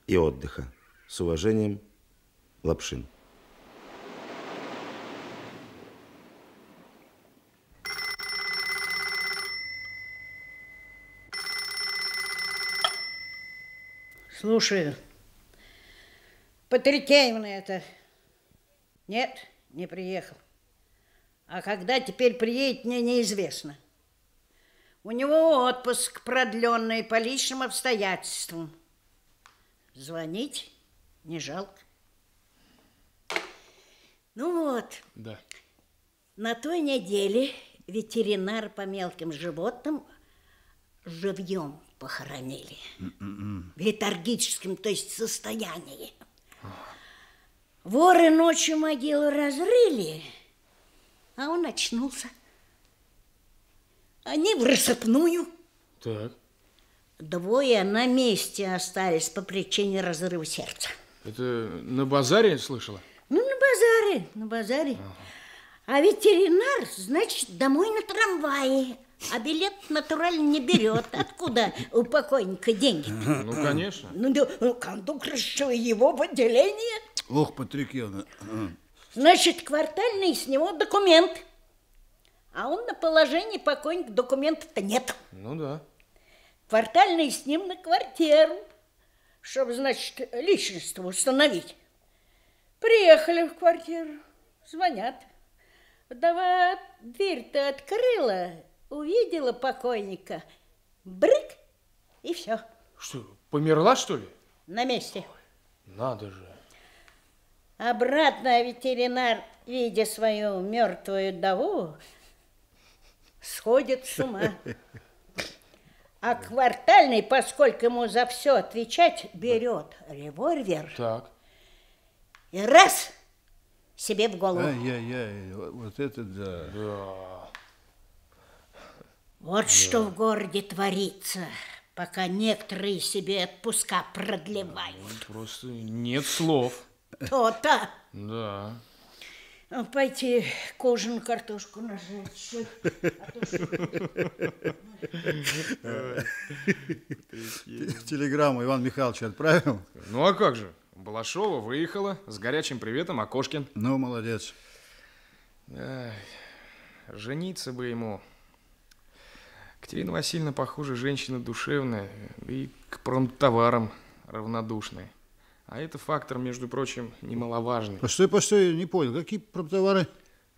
и 0.07 0.17
отдыха. 0.17 0.73
С 1.09 1.21
уважением, 1.21 1.81
Лапшин. 2.63 3.09
Слушаю. 14.31 14.95
Патрикеевна 16.69 17.49
это. 17.49 17.83
Нет, 19.09 19.37
не 19.77 19.87
приехал. 19.87 20.37
А 21.47 21.63
когда 21.63 22.01
теперь 22.01 22.35
приедет, 22.35 22.85
мне 22.85 23.01
неизвестно. 23.03 23.79
У 25.05 25.13
него 25.13 25.65
отпуск 25.65 26.23
продленный 26.25 27.05
по 27.05 27.19
личным 27.21 27.63
обстоятельствам. 27.63 28.75
Звонить 29.95 30.73
не 31.23 31.39
жалко. 31.39 31.79
Ну 34.35 34.65
вот, 34.65 35.03
Да. 35.15 35.39
на 36.37 36.55
той 36.55 36.81
неделе 36.81 37.53
ветеринар 37.87 38.69
по 38.69 38.85
мелким 38.85 39.33
животным 39.33 40.05
живьем 41.05 41.81
похоронили. 41.99 42.77
В 43.09 43.79
летаргическом, 43.79 44.77
то 44.77 44.89
есть 44.89 45.13
состоянии. 45.13 46.13
Воры 47.87 48.31
ночью 48.31 48.79
могилу 48.79 49.31
разрыли, 49.31 50.21
а 51.37 51.51
он 51.51 51.65
очнулся. 51.65 52.29
Они 54.25 54.57
в 54.57 54.65
рассыпную. 54.65 55.47
Так. 56.03 56.33
Двое 57.21 57.85
на 57.85 58.07
месте 58.07 58.75
остались 58.75 59.29
по 59.29 59.41
причине 59.41 60.01
разрыва 60.01 60.45
сердца. 60.45 60.89
Это 61.25 61.43
на 61.43 62.05
базаре 62.05 62.59
слышала? 62.59 63.01
Ну, 63.29 63.37
на 63.37 63.55
базаре, 63.55 64.27
на 64.35 64.47
базаре. 64.47 64.99
А 65.87 66.01
ветеринар, 66.01 66.89
значит, 66.97 67.57
домой 67.57 67.89
на 67.91 68.03
трамвае. 68.03 68.97
А 69.33 69.39
билет 69.39 69.75
натурально 69.91 70.43
не 70.43 70.59
берет. 70.59 71.05
Откуда 71.13 71.73
у 71.93 72.03
покойника 72.03 72.73
деньги? 72.73 73.11
Ну, 73.11 73.53
конечно. 73.53 74.11
Ну, 74.13 74.35
да, 74.35 74.49
ну, 74.59 74.75
кондуктор 74.75 75.39
что, 75.39 75.71
его 75.71 76.11
в 76.11 76.23
отделение? 76.23 77.01
Ох, 77.29 77.55
Патрикевна. 77.55 78.25
Значит, 79.15 79.63
квартальный 79.63 80.35
с 80.35 80.47
него 80.47 80.73
документ. 80.73 81.33
А 82.55 82.69
он 82.69 82.87
на 82.87 82.95
положении 82.95 83.59
покойника 83.59 84.11
документа-то 84.13 84.81
нет. 84.81 85.15
Ну 85.33 85.57
да. 85.57 85.83
Квартальный 86.69 87.31
с 87.31 87.47
ним 87.47 87.67
на 87.67 87.77
квартиру, 87.77 88.57
чтобы, 89.41 89.75
значит, 89.75 90.29
личность 90.33 90.99
установить. 90.99 91.77
Приехали 92.81 93.47
в 93.49 93.55
квартиру, 93.55 94.15
звонят. 94.67 95.15
Вдова 96.09 96.79
дверь-то 97.01 97.69
открыла, 97.69 98.53
увидела 98.91 99.53
покойника. 99.53 100.43
Брык, 101.05 101.53
и 102.23 102.35
все, 102.35 102.61
Что, 102.99 103.25
померла, 103.51 103.97
что 103.97 104.17
ли? 104.17 104.29
на 104.67 104.85
месте. 104.85 105.25
Надо 105.85 106.31
же. 106.31 106.46
Обратно 107.79 108.63
ветеринар, 108.63 109.43
видя 109.67 110.07
свою 110.07 110.61
мертвую 110.61 111.35
вдову, 111.35 111.95
сходит 113.41 114.07
с 114.07 114.19
ума. 114.19 114.55
А 116.21 116.35
квартальный, 116.35 117.23
поскольку 117.23 117.85
ему 117.85 118.09
за 118.09 118.25
все 118.27 118.57
отвечать, 118.57 119.27
берет 119.35 119.95
револьвер 120.09 120.93
Так. 120.97 121.31
и 122.51 122.63
раз 122.63 123.13
себе 123.95 124.29
в 124.29 124.37
голову. 124.37 124.67
Ай-яй-яй, 124.67 125.53
вот 125.53 126.01
это 126.01 126.23
да. 126.25 126.65
Да. 126.69 127.51
Вот 129.41 129.71
что 129.71 130.01
в 130.03 130.15
городе 130.15 130.63
творится, 130.63 131.45
пока 131.95 132.27
некоторые 132.27 132.99
себе 133.01 133.45
отпуска 133.45 134.05
продлевают. 134.15 135.27
Просто 135.29 135.67
нет 135.67 136.25
слов. 136.25 136.86
То-то. 137.19 137.91
Да. 138.13 138.73
Ну, 139.69 139.85
Пойти 139.85 140.45
к 140.79 140.85
ужину 140.85 141.21
картошку 141.21 141.81
нажать. 141.81 142.55
А? 145.83 146.23
Телеграмму 148.05 148.63
Иван 148.63 148.83
Михайлович 148.83 149.23
отправил? 149.23 149.81
Ну 150.11 150.25
а 150.25 150.35
как 150.35 150.55
же? 150.57 150.73
Балашова 150.95 151.61
выехала 151.61 152.19
с 152.27 152.39
горячим 152.39 152.79
приветом 152.79 153.21
Окошкин. 153.21 153.67
Ну, 153.75 153.99
молодец. 153.99 154.55
Жениться 157.09 157.73
бы 157.73 157.87
ему. 157.87 158.21
Катерина 159.81 160.13
Васильевна, 160.13 160.53
похоже, 160.53 160.97
женщина 160.97 161.39
душевная 161.39 162.09
и 162.49 162.71
к 162.89 163.01
промтоварам 163.01 163.93
равнодушная. 164.27 165.11
А 165.67 165.81
это 165.81 165.99
фактор, 165.99 166.39
между 166.39 166.69
прочим, 166.69 167.13
немаловажный. 167.23 167.99
Постой, 167.99 168.29
постой, 168.29 168.75
не 168.75 168.87
понял, 168.87 169.13
какие 169.15 169.41
промтовары? 169.41 170.07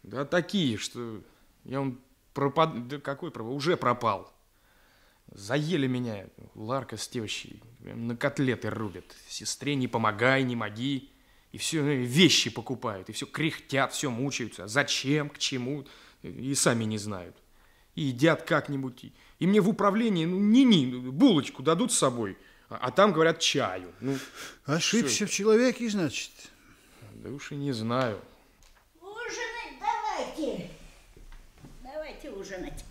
Да 0.02 0.24
такие, 0.24 0.76
что 0.76 1.22
я 1.64 1.80
он 1.80 1.98
пропад... 2.34 2.88
Да 2.88 2.98
какой 3.00 3.30
пропал? 3.30 3.54
Уже 3.54 3.76
пропал. 3.76 4.32
Заели 5.32 5.86
меня 5.86 6.26
Ларка 6.54 6.96
с 6.96 7.08
тещей. 7.08 7.62
На 7.80 8.16
котлеты 8.16 8.70
рубят. 8.70 9.04
Сестре 9.28 9.74
не 9.74 9.88
помогай, 9.88 10.42
не 10.42 10.56
моги. 10.56 11.10
И 11.52 11.58
все 11.58 11.82
вещи 11.82 12.50
покупают. 12.50 13.08
И 13.08 13.12
все 13.12 13.26
кряхтят, 13.26 13.92
все 13.92 14.10
мучаются. 14.10 14.66
Зачем, 14.66 15.28
к 15.30 15.38
чему. 15.38 15.86
И 16.22 16.54
сами 16.54 16.84
не 16.84 16.98
знают. 16.98 17.36
И 17.94 18.02
едят 18.02 18.42
как-нибудь. 18.42 19.04
И- 19.04 19.12
И 19.38 19.46
мне 19.46 19.60
в 19.60 19.68
управлении, 19.68 20.24
ну, 20.26 20.38
ни-ни, 20.38 21.10
булочку 21.10 21.62
дадут 21.62 21.92
с 21.92 21.98
собой. 21.98 22.36
А, 22.70 22.76
а 22.76 22.90
там, 22.90 23.12
говорят, 23.12 23.40
чаю. 23.40 23.92
Ну, 24.00 24.18
Ошибся 24.66 25.14
всё 25.14 25.26
в 25.26 25.30
человеке, 25.30 25.88
значит. 25.88 26.30
Да 27.14 27.30
уж 27.30 27.52
и 27.52 27.56
не 27.56 27.72
знаю. 27.72 28.20
Ужинать 29.00 29.78
давайте. 29.80 30.70
Давайте. 31.82 32.30
Ужинать. 32.30 32.84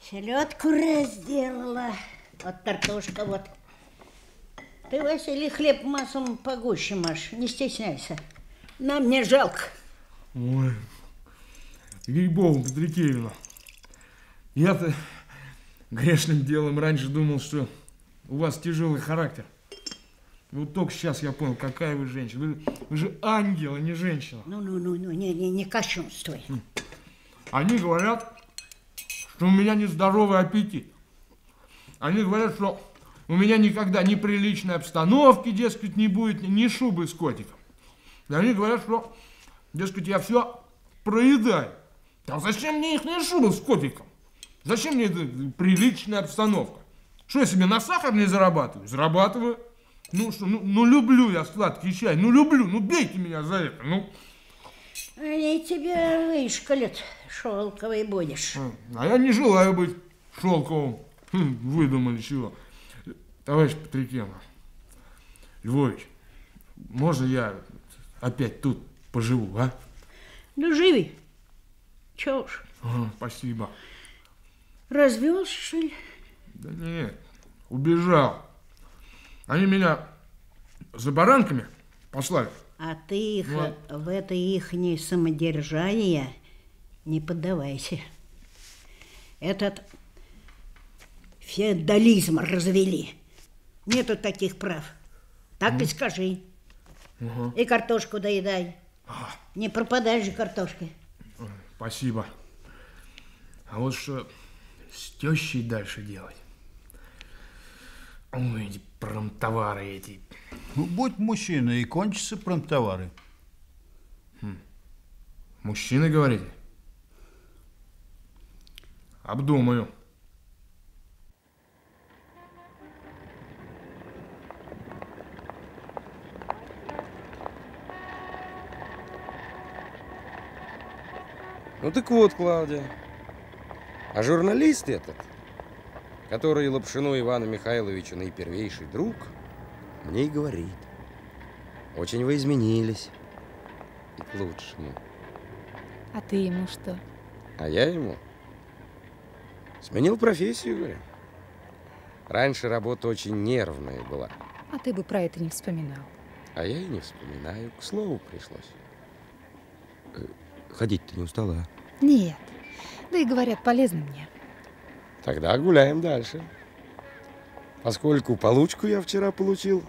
Селедку 0.00 0.70
разделала. 0.70 1.92
Вот 2.44 2.54
картошка 2.64 3.24
вот. 3.24 3.42
Ты, 4.90 5.02
Василий, 5.02 5.48
хлеб 5.50 5.82
маслом 5.82 6.36
погуще, 6.36 6.94
Маш. 6.94 7.32
Не 7.32 7.48
стесняйся. 7.48 8.16
Нам 8.78 9.10
не 9.10 9.24
жалко. 9.24 9.64
Ой, 10.34 10.74
ей-богу, 12.06 12.62
Патрикеевна, 12.62 13.32
я-то 14.54 14.92
грешным 15.90 16.44
делом 16.44 16.78
раньше 16.78 17.08
думал, 17.08 17.40
что 17.40 17.68
у 18.28 18.38
вас 18.38 18.58
тяжелый 18.58 19.00
характер. 19.00 19.44
И 20.52 20.56
вот 20.56 20.72
только 20.72 20.92
сейчас 20.92 21.22
я 21.22 21.32
понял, 21.32 21.54
какая 21.54 21.96
вы 21.96 22.06
женщина. 22.06 22.46
Вы, 22.46 22.62
вы 22.88 22.96
же 22.96 23.18
ангел, 23.22 23.74
а 23.74 23.80
не 23.80 23.94
женщина. 23.94 24.42
Ну, 24.46 24.60
ну, 24.60 24.78
ну, 24.78 24.96
ну, 24.96 25.10
не, 25.10 25.34
не, 25.34 25.50
не 25.50 25.64
кощунствуй. 25.64 26.42
Они 27.50 27.78
говорят, 27.78 28.40
что 29.36 29.46
у 29.46 29.50
меня 29.50 29.74
нездоровый 29.74 30.38
аппетит. 30.38 30.86
Они 31.98 32.22
говорят, 32.22 32.54
что 32.54 32.80
у 33.28 33.36
меня 33.36 33.56
никогда 33.56 34.02
ни 34.02 34.14
приличной 34.14 34.76
обстановки, 34.76 35.50
дескать, 35.50 35.96
не 35.96 36.08
будет, 36.08 36.42
ни 36.42 36.68
шубы 36.68 37.08
с 37.08 37.14
котиком. 37.14 37.56
И 38.28 38.34
они 38.34 38.54
говорят, 38.54 38.82
что, 38.82 39.16
дескать, 39.72 40.06
я 40.06 40.18
все 40.18 40.60
проедаю. 41.04 41.70
А 42.28 42.40
зачем 42.40 42.76
мне 42.76 42.96
их 42.96 43.02
шуба 43.28 43.50
с 43.50 43.60
котиком? 43.60 44.06
Зачем 44.66 44.96
мне 44.96 45.04
эта 45.04 45.20
приличная 45.56 46.18
обстановка? 46.18 46.80
Что 47.28 47.38
я 47.38 47.46
себе 47.46 47.66
на 47.66 47.78
сахар 47.78 48.12
не 48.12 48.26
зарабатываю? 48.26 48.88
Зарабатываю. 48.88 49.60
Ну 50.10 50.32
что, 50.32 50.44
ну, 50.44 50.60
ну 50.60 50.84
люблю 50.84 51.30
я 51.30 51.44
сладкий 51.44 51.94
чай, 51.94 52.16
ну 52.16 52.32
люблю, 52.32 52.66
ну 52.66 52.80
бейте 52.80 53.16
меня 53.16 53.44
за 53.44 53.56
это, 53.56 53.84
ну. 53.84 54.10
Они 55.16 55.64
тебя 55.64 56.26
вышкалят, 56.26 56.96
шелковый 57.28 58.04
будешь. 58.04 58.54
А 58.96 59.06
я 59.06 59.18
не 59.18 59.30
желаю 59.30 59.72
быть 59.72 59.96
шелковым. 60.40 60.98
Хм, 61.30 61.58
выдумали 61.62 62.20
чего. 62.20 62.52
Товарищ 63.44 63.72
Патрикена, 63.74 64.34
Львович, 65.62 66.08
можно 66.76 67.24
я 67.26 67.54
опять 68.20 68.60
тут 68.60 68.84
поживу, 69.12 69.56
а? 69.58 69.72
Ну, 70.56 70.74
живи. 70.74 71.12
Чего 72.16 72.40
уж. 72.40 72.64
Ага, 72.82 73.10
спасибо. 73.16 73.70
Развелся, 74.88 75.52
что 75.52 75.76
ли? 75.78 75.94
Да 76.54 76.70
нет, 76.70 77.18
убежал. 77.68 78.42
Они 79.46 79.66
меня 79.66 80.06
за 80.94 81.12
баранками 81.12 81.66
послали. 82.10 82.48
А 82.78 82.94
ты 83.08 83.38
их 83.40 83.48
Вот. 83.48 83.76
в 83.88 84.08
это 84.08 84.34
ихнее 84.34 84.98
самодержание 84.98 86.28
не 87.04 87.20
поддавайся. 87.20 87.98
Этот 89.40 89.82
феодализм 91.40 92.38
развели. 92.38 93.14
Нету 93.86 94.16
таких 94.16 94.58
прав. 94.58 94.84
Так 95.58 95.80
и 95.80 95.86
скажи. 95.86 96.40
Ага. 97.20 97.52
И 97.56 97.64
картошку 97.64 98.18
доедай. 98.18 98.76
Не 99.54 99.68
пропадай 99.68 100.22
же 100.22 100.32
картошкой. 100.32 100.92
Спасибо. 101.76 102.26
А 103.70 103.78
вот 103.78 103.94
что 103.94 104.26
с 104.96 105.10
тещей 105.10 105.62
дальше 105.62 106.02
делать? 106.02 106.36
Ой, 108.32 108.66
эти 108.66 108.80
промтовары 108.98 109.86
эти. 109.86 110.20
Ну, 110.74 110.86
будь 110.86 111.18
мужчина 111.18 111.70
и 111.70 111.84
кончатся 111.84 112.36
промтовары. 112.36 113.10
Мужчины, 115.62 116.08
говорите? 116.08 116.44
Обдумаю. 119.22 119.88
Ну 131.82 131.92
так 131.92 132.10
вот, 132.10 132.34
Клавдия. 132.34 133.05
А 134.16 134.22
журналист 134.22 134.88
этот, 134.88 135.14
который 136.30 136.70
Лапшину 136.70 137.18
Ивану 137.20 137.44
Михайловичу 137.44 138.16
наипервейший 138.16 138.86
друг, 138.86 139.14
мне 140.04 140.24
и 140.24 140.30
говорит. 140.30 140.72
Очень 141.98 142.24
вы 142.24 142.36
изменились. 142.36 143.10
И 144.16 144.22
к 144.22 144.40
лучшему. 144.40 144.90
А 146.14 146.22
ты 146.22 146.36
ему 146.36 146.66
что? 146.66 146.98
А 147.58 147.68
я 147.68 147.84
ему 147.90 148.16
сменил 149.82 150.16
профессию, 150.16 150.78
говорю. 150.78 150.96
Раньше 152.26 152.70
работа 152.70 153.08
очень 153.08 153.42
нервная 153.42 154.00
была, 154.04 154.30
А 154.72 154.78
ты 154.78 154.94
бы 154.94 155.02
про 155.04 155.20
это 155.20 155.42
не 155.42 155.50
вспоминал. 155.50 156.02
а 156.54 156.64
я 156.64 156.78
и 156.80 156.86
не 156.86 157.00
вспоминаю. 157.00 157.70
К 157.78 157.82
слову 157.82 158.18
пришлось. 158.30 158.70
Э, 160.14 160.24
Ходить 160.72 161.04
ты 161.04 161.16
не 161.16 161.22
устала? 161.24 161.56
а? 162.00 162.04
Нет. 162.04 162.34
Да 163.10 163.18
и 163.18 163.24
говорят, 163.24 163.62
полезно 163.62 163.98
мне. 163.98 164.28
Тогда 165.24 165.56
гуляем 165.58 166.00
дальше. 166.00 166.42
Поскольку 167.82 168.36
получку 168.36 168.86
я 168.86 169.00
вчера 169.00 169.30
получил, 169.32 169.82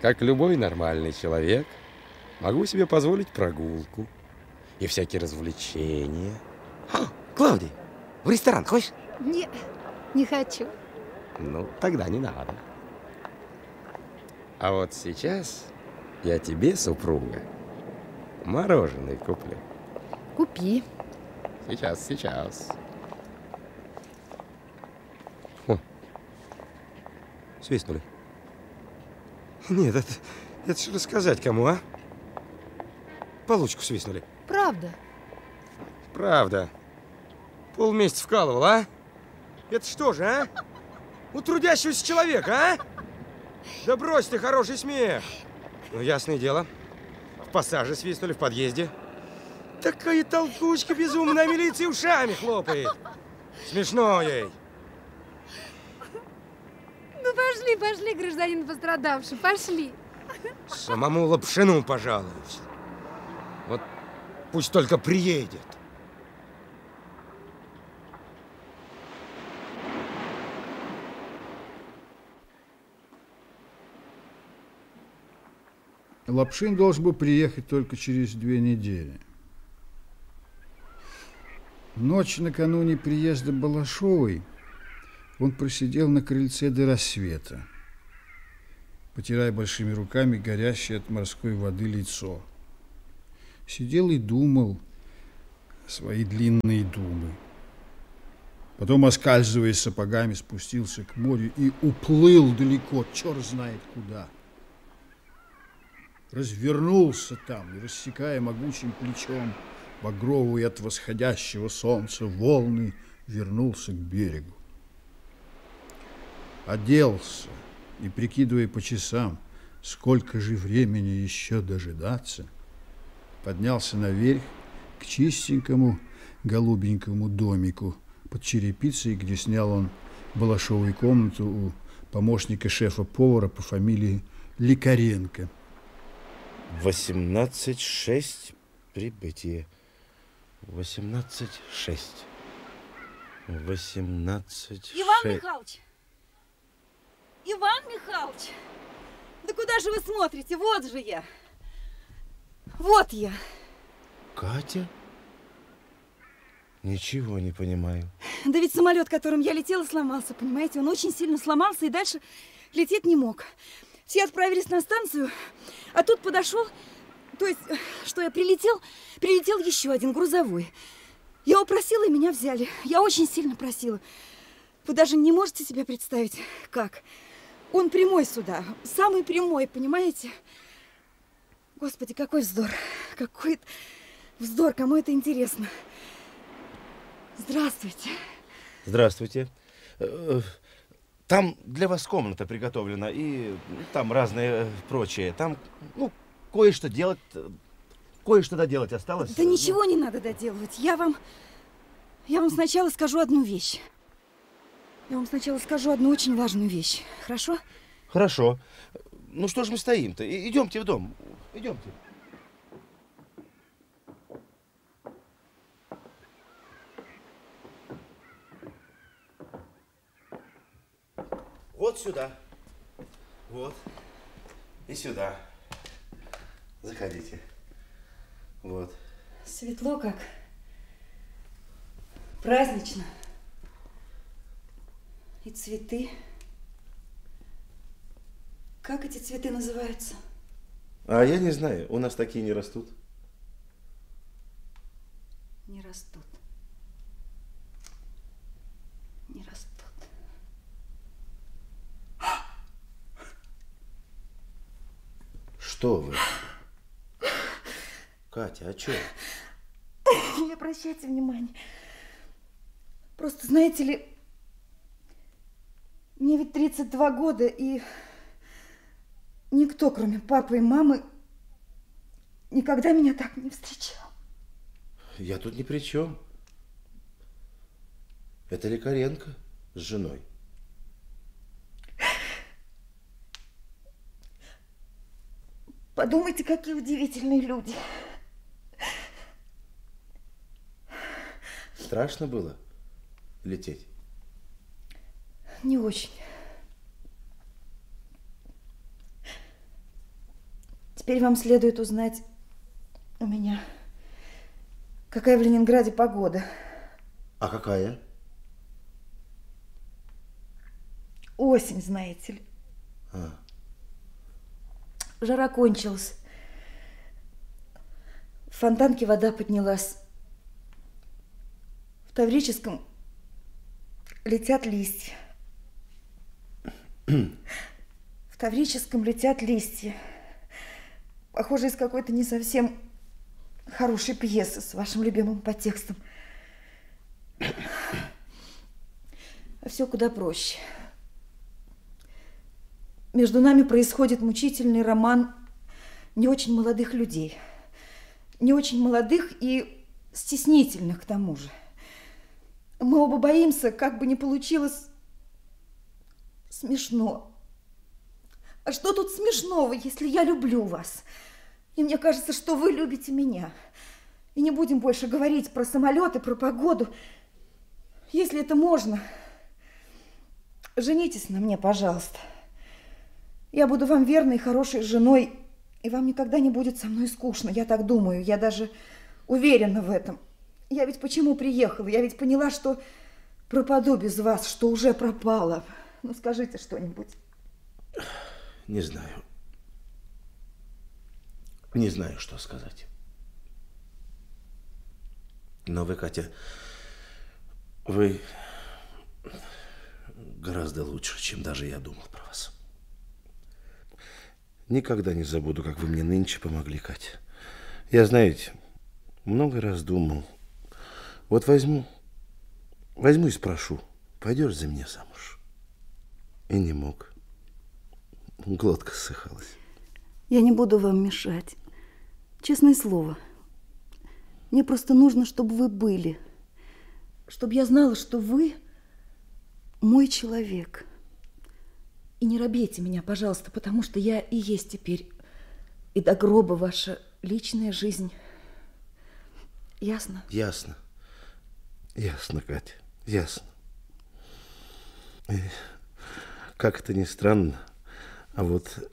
как 0.00 0.22
любой 0.22 0.56
нормальный 0.56 1.12
человек, 1.12 1.66
могу 2.40 2.66
себе 2.66 2.86
позволить 2.86 3.28
прогулку 3.28 4.06
и 4.80 4.86
всякие 4.86 5.20
развлечения. 5.20 6.34
А, 6.92 7.06
Клавдий, 7.36 7.70
в 8.24 8.30
ресторан 8.30 8.64
хочешь? 8.64 8.92
Не, 9.20 9.48
не 10.14 10.24
хочу. 10.24 10.66
Ну, 11.38 11.66
тогда 11.80 12.08
не 12.08 12.18
надо. 12.18 12.54
А 14.58 14.72
вот 14.72 14.92
сейчас 14.92 15.66
я 16.24 16.38
тебе, 16.38 16.76
супруга, 16.76 17.42
мороженое 18.44 19.16
куплю. 19.16 19.56
Купи. 20.36 20.82
Сейчас, 21.68 22.06
сейчас. 22.06 22.68
О, 25.66 25.76
свистнули. 27.60 28.00
Нет, 29.68 29.96
это, 29.96 30.08
это 30.66 30.80
же 30.80 30.94
рассказать 30.94 31.42
кому, 31.42 31.66
а? 31.66 31.78
Получку 33.46 33.82
свистнули. 33.82 34.24
Правда. 34.46 34.90
Правда. 36.14 36.70
Полмесяца 37.76 38.24
вкалывал, 38.24 38.64
а? 38.64 38.86
Это 39.70 39.86
что 39.86 40.14
же, 40.14 40.24
а? 40.24 40.48
У 41.34 41.42
трудящегося 41.42 42.04
человека, 42.04 42.56
а? 42.56 42.78
Да 43.84 43.98
брось 43.98 44.26
ты 44.26 44.38
хороший 44.38 44.78
смех. 44.78 45.22
Ну, 45.92 46.00
ясное 46.00 46.38
дело. 46.38 46.66
В 47.46 47.50
пассаже 47.50 47.94
свистнули, 47.94 48.32
в 48.32 48.38
подъезде. 48.38 48.88
Такая 49.82 50.24
толкучка 50.24 50.94
безумная, 50.94 51.46
милиция 51.46 51.88
ушами 51.88 52.32
хлопает. 52.32 52.88
Смешно 53.66 54.22
ей. 54.22 54.50
Ну 57.22 57.34
пошли, 57.34 57.76
пошли, 57.76 58.14
гражданин 58.14 58.66
пострадавший, 58.66 59.36
пошли. 59.38 59.92
Самому 60.66 61.26
Лапшину 61.26 61.82
пожалуюсь. 61.82 62.60
Вот 63.68 63.80
пусть 64.52 64.72
только 64.72 64.98
приедет. 64.98 65.60
Лапшин 76.26 76.76
должен 76.76 77.04
был 77.04 77.14
приехать 77.14 77.66
только 77.68 77.96
через 77.96 78.34
две 78.34 78.60
недели. 78.60 79.18
Ночь 82.00 82.38
накануне 82.38 82.96
приезда 82.96 83.50
Балашовой 83.50 84.42
он 85.40 85.50
просидел 85.50 86.08
на 86.08 86.22
крыльце 86.22 86.70
до 86.70 86.86
рассвета, 86.86 87.66
потирая 89.14 89.50
большими 89.50 89.90
руками 89.90 90.38
горящее 90.38 90.98
от 90.98 91.10
морской 91.10 91.54
воды 91.54 91.86
лицо. 91.86 92.40
Сидел 93.66 94.10
и 94.10 94.18
думал 94.18 94.78
свои 95.88 96.24
длинные 96.24 96.84
думы. 96.84 97.32
Потом, 98.76 99.04
оскальзываясь 99.04 99.80
сапогами, 99.80 100.34
спустился 100.34 101.02
к 101.02 101.16
морю 101.16 101.50
и 101.56 101.72
уплыл 101.82 102.54
далеко, 102.54 103.04
черт 103.12 103.44
знает 103.44 103.80
куда. 103.92 104.28
Развернулся 106.30 107.36
там 107.48 107.66
рассекая 107.82 108.40
могучим 108.40 108.92
плечом 108.92 109.52
багровые 110.02 110.66
от 110.66 110.80
восходящего 110.80 111.68
солнца 111.68 112.26
волны, 112.26 112.94
вернулся 113.26 113.92
к 113.92 113.96
берегу. 113.96 114.54
Оделся 116.66 117.48
и, 118.00 118.08
прикидывая 118.08 118.68
по 118.68 118.80
часам, 118.80 119.38
сколько 119.82 120.40
же 120.40 120.56
времени 120.56 121.08
еще 121.08 121.60
дожидаться, 121.60 122.46
поднялся 123.44 123.96
наверх 123.96 124.42
к 124.98 125.06
чистенькому 125.06 125.98
голубенькому 126.44 127.28
домику 127.28 127.96
под 128.30 128.42
черепицей, 128.42 129.14
где 129.14 129.36
снял 129.36 129.70
он 129.70 129.90
балашовую 130.34 130.94
комнату 130.94 131.46
у 131.46 131.72
помощника 132.12 132.68
шефа-повара 132.68 133.48
по 133.48 133.62
фамилии 133.62 134.22
Ликаренко. 134.58 135.48
18.6 136.82 138.52
прибытие. 138.92 139.66
18.6. 140.66 141.98
18.6. 143.48 144.92
Иван 144.94 145.34
Михайлович! 145.34 145.80
Иван 147.44 147.82
Михайлович! 147.88 148.50
Да 149.44 149.54
куда 149.54 149.78
же 149.80 149.90
вы 149.90 150.00
смотрите? 150.00 150.56
Вот 150.56 150.84
же 150.84 150.98
я. 150.98 151.24
Вот 152.78 153.12
я. 153.12 153.32
Катя? 154.34 154.86
Ничего 156.82 157.38
не 157.38 157.52
понимаю. 157.52 158.04
Да 158.44 158.58
ведь 158.58 158.74
самолет, 158.74 159.08
которым 159.08 159.40
я 159.40 159.52
летела, 159.52 159.84
сломался, 159.84 160.34
понимаете? 160.34 160.80
Он 160.80 160.88
очень 160.88 161.12
сильно 161.12 161.38
сломался 161.38 161.86
и 161.86 161.90
дальше 161.90 162.20
лететь 162.72 163.04
не 163.04 163.16
мог. 163.16 163.44
Все 164.06 164.24
отправились 164.24 164.68
на 164.70 164.80
станцию, 164.80 165.30
а 165.92 166.02
тут 166.02 166.20
подошел, 166.20 166.66
то 167.38 167.46
есть, 167.46 167.60
что 168.06 168.22
я 168.22 168.30
прилетел, 168.30 168.80
прилетел 169.20 169.58
еще 169.58 169.90
один 169.90 170.12
грузовой. 170.12 170.72
Я 171.44 171.60
упросила, 171.62 172.06
и 172.06 172.10
меня 172.10 172.30
взяли. 172.30 172.68
Я 172.84 173.00
очень 173.00 173.26
сильно 173.26 173.56
просила. 173.56 174.00
Вы 174.86 174.94
даже 174.94 175.16
не 175.16 175.32
можете 175.32 175.64
себе 175.64 175.84
представить, 175.84 176.40
как. 176.70 177.02
Он 177.72 177.90
прямой 177.90 178.24
сюда, 178.24 178.64
самый 178.82 179.22
прямой, 179.22 179.66
понимаете? 179.68 180.30
Господи, 181.76 182.14
какой 182.14 182.40
вздор. 182.40 182.70
Какой 183.16 183.60
вздор, 184.38 184.72
кому 184.72 184.96
это 184.96 185.12
интересно. 185.12 185.66
Здравствуйте. 187.36 188.10
Здравствуйте. 188.84 189.48
Э, 189.98 190.40
Там 191.26 191.56
для 191.64 191.88
вас 191.88 192.06
комната 192.06 192.46
приготовлена, 192.46 193.10
и 193.10 193.54
там 193.92 194.12
разное 194.12 194.64
э, 194.64 194.70
прочее. 194.88 195.34
Там, 195.36 195.58
ну, 195.94 196.10
кое-что 196.52 196.88
делать, 196.88 197.18
э, 197.34 197.48
кое-что 198.24 198.56
доделать 198.56 198.92
осталось. 198.92 199.34
Да 199.34 199.44
ничего 199.44 199.84
не 199.84 199.96
надо 199.96 200.20
доделывать. 200.20 200.78
Я 200.78 200.96
вам... 200.96 201.16
Я 202.26 202.40
вам 202.40 202.50
сначала 202.50 202.90
скажу 202.90 203.20
одну 203.20 203.42
вещь. 203.42 203.80
Я 205.08 205.16
вам 205.16 205.26
сначала 205.26 205.58
скажу 205.58 205.90
одну 205.90 206.10
очень 206.10 206.36
важную 206.36 206.68
вещь. 206.68 207.02
Хорошо? 207.22 207.58
Хорошо. 208.08 208.58
Ну 209.32 209.48
что 209.48 209.64
ж 209.64 209.70
мы 209.70 209.78
стоим-то? 209.78 210.24
Идемте 210.48 210.80
в 210.80 210.84
дом. 210.84 211.14
Идемте. 211.54 211.88
Вот 221.74 221.98
сюда. 221.98 222.36
Вот. 223.50 223.74
И 224.88 224.94
сюда. 224.94 225.47
Заходите. 226.82 227.40
Вот. 228.62 228.94
Светло 229.44 229.98
как. 229.98 230.16
Празднично. 232.42 233.04
И 235.44 235.50
цветы. 235.50 236.10
Как 238.82 239.04
эти 239.04 239.18
цветы 239.18 239.50
называются? 239.50 240.14
А 241.06 241.22
я 241.24 241.38
не 241.38 241.50
знаю, 241.50 241.86
у 241.90 241.98
нас 241.98 242.14
такие 242.14 242.44
не 242.44 242.52
растут. 242.52 242.88
Не 245.66 245.82
растут. 245.82 246.24
Не 249.28 249.42
растут. 249.44 249.68
Что 255.58 256.00
вы? 256.00 256.14
Катя, 258.38 258.68
а 258.68 258.78
что? 258.78 258.92
Не 260.38 260.52
обращайте 260.52 261.08
внимания. 261.08 261.52
Просто, 263.16 263.48
знаете 263.48 263.82
ли, 263.82 264.16
мне 266.20 266.38
ведь 266.38 266.52
32 266.52 267.10
года, 267.10 267.48
и 267.48 267.82
никто, 269.50 269.90
кроме 269.90 270.20
папы 270.20 270.58
и 270.58 270.60
мамы, 270.60 271.02
никогда 272.52 272.92
меня 272.92 273.12
так 273.12 273.36
не 273.36 273.50
встречал. 273.50 274.08
Я 275.18 275.38
тут 275.38 275.56
ни 275.56 275.64
при 275.64 275.80
чем. 275.80 276.16
Это 278.50 278.68
Лекаренко 278.68 279.34
с 279.74 279.80
женой. 279.80 280.22
Подумайте, 285.96 286.44
какие 286.44 286.74
удивительные 286.74 287.40
люди. 287.40 287.74
Страшно 291.88 292.26
было 292.26 292.54
лететь? 293.44 293.86
Не 295.62 295.78
очень. 295.78 296.10
Теперь 300.96 301.22
вам 301.22 301.34
следует 301.34 301.78
узнать 301.78 302.22
у 303.20 303.26
меня, 303.26 303.58
какая 305.08 305.38
в 305.38 305.40
Ленинграде 305.40 305.90
погода. 305.90 306.44
А 307.38 307.48
какая? 307.48 307.98
Осень, 311.38 311.80
знаете 311.80 312.34
ли. 312.34 312.42
А, 313.14 313.30
Жара 315.22 315.48
кончилась. 315.48 316.18
В 318.48 318.56
фонтанке 318.56 319.06
вода 319.06 319.32
поднялась. 319.32 319.96
Таврическом 322.18 322.82
летят 324.24 324.66
листья. 324.66 325.14
В 327.06 328.36
Таврическом 328.36 329.04
летят 329.04 329.40
листья. 329.40 329.94
Похоже, 331.30 331.68
из 331.68 331.76
какой-то 331.76 332.10
не 332.10 332.24
совсем 332.24 332.76
хорошей 333.68 334.16
пьесы 334.16 334.60
с 334.60 334.74
вашим 334.74 335.04
любимым 335.04 335.40
подтекстом. 335.40 335.94
А 337.38 337.46
все 339.68 339.86
куда 339.86 340.10
проще. 340.10 340.58
Между 343.14 343.40
нами 343.40 343.62
происходит 343.62 344.22
мучительный 344.22 344.82
роман 344.82 345.36
не 346.16 346.26
очень 346.26 346.52
молодых 346.52 346.94
людей. 346.94 347.38
Не 348.40 348.54
очень 348.54 348.82
молодых 348.82 349.40
и 349.40 349.86
стеснительных 350.12 351.02
к 351.02 351.04
тому 351.04 351.36
же. 351.36 351.48
Мы 352.80 352.98
оба 352.98 353.18
боимся, 353.18 353.72
как 353.72 353.98
бы 353.98 354.06
не 354.06 354.16
получилось 354.16 354.86
смешно. 356.48 357.30
А 358.64 358.72
что 358.72 358.92
тут 358.92 359.10
смешного, 359.10 359.72
если 359.72 360.06
я 360.06 360.24
люблю 360.24 360.62
вас? 360.62 361.02
И 361.76 361.82
мне 361.82 361.96
кажется, 361.98 362.32
что 362.32 362.56
вы 362.56 362.72
любите 362.72 363.12
меня. 363.12 363.50
И 364.34 364.42
не 364.42 364.50
будем 364.50 364.78
больше 364.78 365.06
говорить 365.06 365.50
про 365.50 365.64
самолеты, 365.64 366.20
про 366.20 366.34
погоду. 366.34 366.88
Если 368.12 368.40
это 368.40 368.54
можно, 368.54 369.00
женитесь 370.76 371.28
на 371.28 371.40
мне, 371.40 371.58
пожалуйста. 371.58 372.18
Я 373.52 373.66
буду 373.66 373.86
вам 373.86 374.04
верной 374.04 374.36
и 374.36 374.38
хорошей 374.38 374.82
женой, 374.82 375.38
и 375.82 375.90
вам 375.90 376.06
никогда 376.06 376.38
не 376.38 376.50
будет 376.50 376.78
со 376.78 376.86
мной 376.86 377.08
скучно. 377.08 377.50
Я 377.50 377.64
так 377.64 377.86
думаю, 377.86 378.22
я 378.22 378.36
даже 378.36 378.70
уверена 379.26 379.80
в 379.80 379.90
этом. 379.90 380.18
Я 380.70 380.84
ведь 380.84 381.00
почему 381.00 381.34
приехала? 381.34 381.88
Я 381.88 382.02
ведь 382.02 382.18
поняла, 382.18 382.50
что 382.50 382.80
пропаду 383.48 383.96
без 383.96 384.18
вас, 384.18 384.48
что 384.48 384.68
уже 384.68 384.92
пропала. 384.92 385.64
Ну, 386.02 386.14
скажите 386.14 386.58
что-нибудь. 386.58 387.16
не 388.66 388.82
знаю. 388.82 389.22
Не 391.74 391.88
знаю, 391.88 392.18
что 392.18 392.38
сказать. 392.38 392.86
Но 395.66 395.84
вы, 395.84 395.96
Катя, 395.96 396.30
вы 397.84 398.20
гораздо 400.38 400.84
лучше, 400.84 401.20
чем 401.20 401.42
даже 401.42 401.66
я 401.66 401.78
думал 401.78 402.04
про 402.10 402.24
вас. 402.24 402.52
Никогда 404.68 405.14
не 405.14 405.24
забуду, 405.24 405.62
как 405.62 405.78
вы 405.78 405.88
мне 405.88 406.02
нынче 406.02 406.40
помогли, 406.40 406.78
Катя. 406.78 407.18
Я, 407.90 408.04
знаете, 408.04 408.52
много 409.24 409.60
раз 409.60 409.82
думал, 409.82 410.24
вот 411.28 411.46
возьму, 411.46 411.86
возьму 412.94 413.28
и 413.28 413.30
спрошу, 413.30 413.80
пойдешь 414.20 414.56
за 414.56 414.66
меня 414.66 414.86
замуж? 414.86 415.38
И 416.48 416.58
не 416.58 416.72
мог. 416.72 417.12
Глотка 418.38 418.92
ссыхалась. 418.92 419.48
Я 420.28 420.40
не 420.40 420.52
буду 420.52 420.78
вам 420.78 421.02
мешать. 421.02 421.56
Честное 422.42 422.74
слово. 422.74 423.18
Мне 424.50 424.64
просто 424.64 424.94
нужно, 424.94 425.26
чтобы 425.26 425.56
вы 425.56 425.68
были. 425.68 426.18
Чтобы 427.26 427.54
я 427.54 427.66
знала, 427.66 427.94
что 427.94 428.18
вы 428.18 428.54
мой 429.80 430.08
человек. 430.08 430.86
И 432.20 432.26
не 432.26 432.38
робейте 432.38 432.82
меня, 432.82 433.02
пожалуйста, 433.02 433.50
потому 433.50 433.82
что 433.82 433.98
я 433.98 434.18
и 434.20 434.36
есть 434.36 434.70
теперь 434.70 435.10
и 435.94 436.00
до 436.00 436.14
гроба 436.14 436.54
ваша 436.54 437.00
личная 437.22 437.72
жизнь. 437.72 438.12
Ясно? 439.80 440.24
Ясно. 440.30 440.76
Ясно, 441.94 442.40
Катя, 442.40 442.74
ясно. 443.06 443.46
И 445.28 445.38
как 446.56 446.80
это 446.80 446.94
ни 446.94 447.04
странно, 447.04 447.60
а 448.34 448.44
вот 448.44 448.90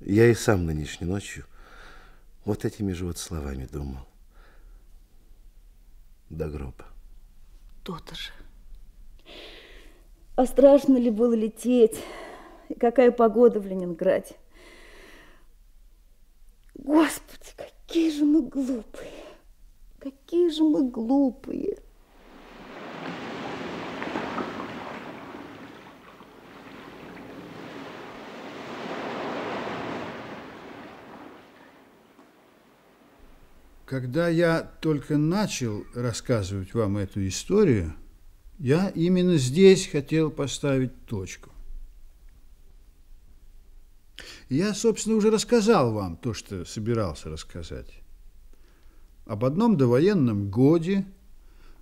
я 0.00 0.26
и 0.26 0.34
сам 0.34 0.66
нынешней 0.66 1.06
ночью 1.06 1.44
вот 2.44 2.64
этими 2.64 2.92
же 2.92 3.04
вот 3.04 3.18
словами 3.18 3.66
думал. 3.66 4.06
До 6.28 6.48
гроба. 6.48 6.86
То-то 7.84 8.14
же. 8.14 8.30
А 10.36 10.46
страшно 10.46 10.96
ли 10.96 11.10
было 11.10 11.34
лететь? 11.34 12.02
И 12.68 12.74
какая 12.74 13.10
погода 13.10 13.60
в 13.60 13.66
Ленинграде? 13.66 14.36
Господи, 16.74 17.52
какие 17.56 18.10
же 18.10 18.24
мы 18.24 18.42
глупые! 18.42 19.10
Какие 19.98 20.48
же 20.50 20.62
мы 20.62 20.88
глупые! 20.88 21.69
Когда 33.90 34.28
я 34.28 34.62
только 34.80 35.18
начал 35.18 35.84
рассказывать 35.96 36.74
вам 36.74 36.96
эту 36.96 37.26
историю, 37.26 37.92
я 38.56 38.88
именно 38.90 39.36
здесь 39.36 39.88
хотел 39.88 40.30
поставить 40.30 41.06
точку. 41.06 41.50
Я, 44.48 44.74
собственно, 44.74 45.16
уже 45.16 45.32
рассказал 45.32 45.92
вам 45.92 46.16
то, 46.16 46.34
что 46.34 46.64
собирался 46.64 47.30
рассказать. 47.30 47.92
Об 49.26 49.44
одном 49.44 49.76
довоенном 49.76 50.52
годе 50.52 51.04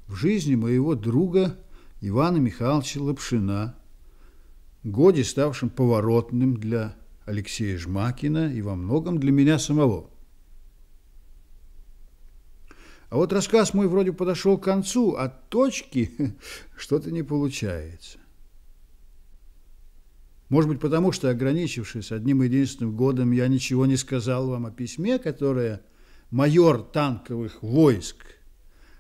в 0.07 0.15
жизни 0.15 0.55
моего 0.55 0.95
друга 0.95 1.59
Ивана 2.01 2.39
Михайловича 2.39 3.03
Лапшина, 3.03 3.75
годе, 4.83 5.25
ставшем 5.25 5.69
поворотным 5.69 6.57
для 6.57 6.97
Алексея 7.27 7.77
Жмакина 7.77 8.51
и 8.51 8.63
во 8.63 8.77
многом 8.77 9.21
для 9.21 9.31
меня 9.31 9.59
самого. 9.59 10.09
А 13.11 13.17
вот 13.17 13.33
рассказ 13.33 13.73
мой 13.73 13.89
вроде 13.89 14.13
подошел 14.13 14.59
к 14.59 14.65
концу, 14.65 15.15
а 15.17 15.29
точки 15.29 16.37
что-то 16.77 17.11
не 17.11 17.23
получается. 17.23 18.19
Может 20.49 20.71
быть, 20.71 20.81
потому 20.81 21.13
что, 21.13 21.29
ограничившись 21.29 22.11
одним 22.11 22.43
единственным 22.43 22.97
годом, 22.97 23.33
я 23.33 23.49
ничего 23.49 23.87
не 23.87 23.97
сказал 23.97 24.49
вам 24.49 24.67
о 24.67 24.71
письме, 24.71 25.19
которое 25.19 25.83
майор 26.31 26.83
танковых 26.83 27.63
войск 27.63 28.25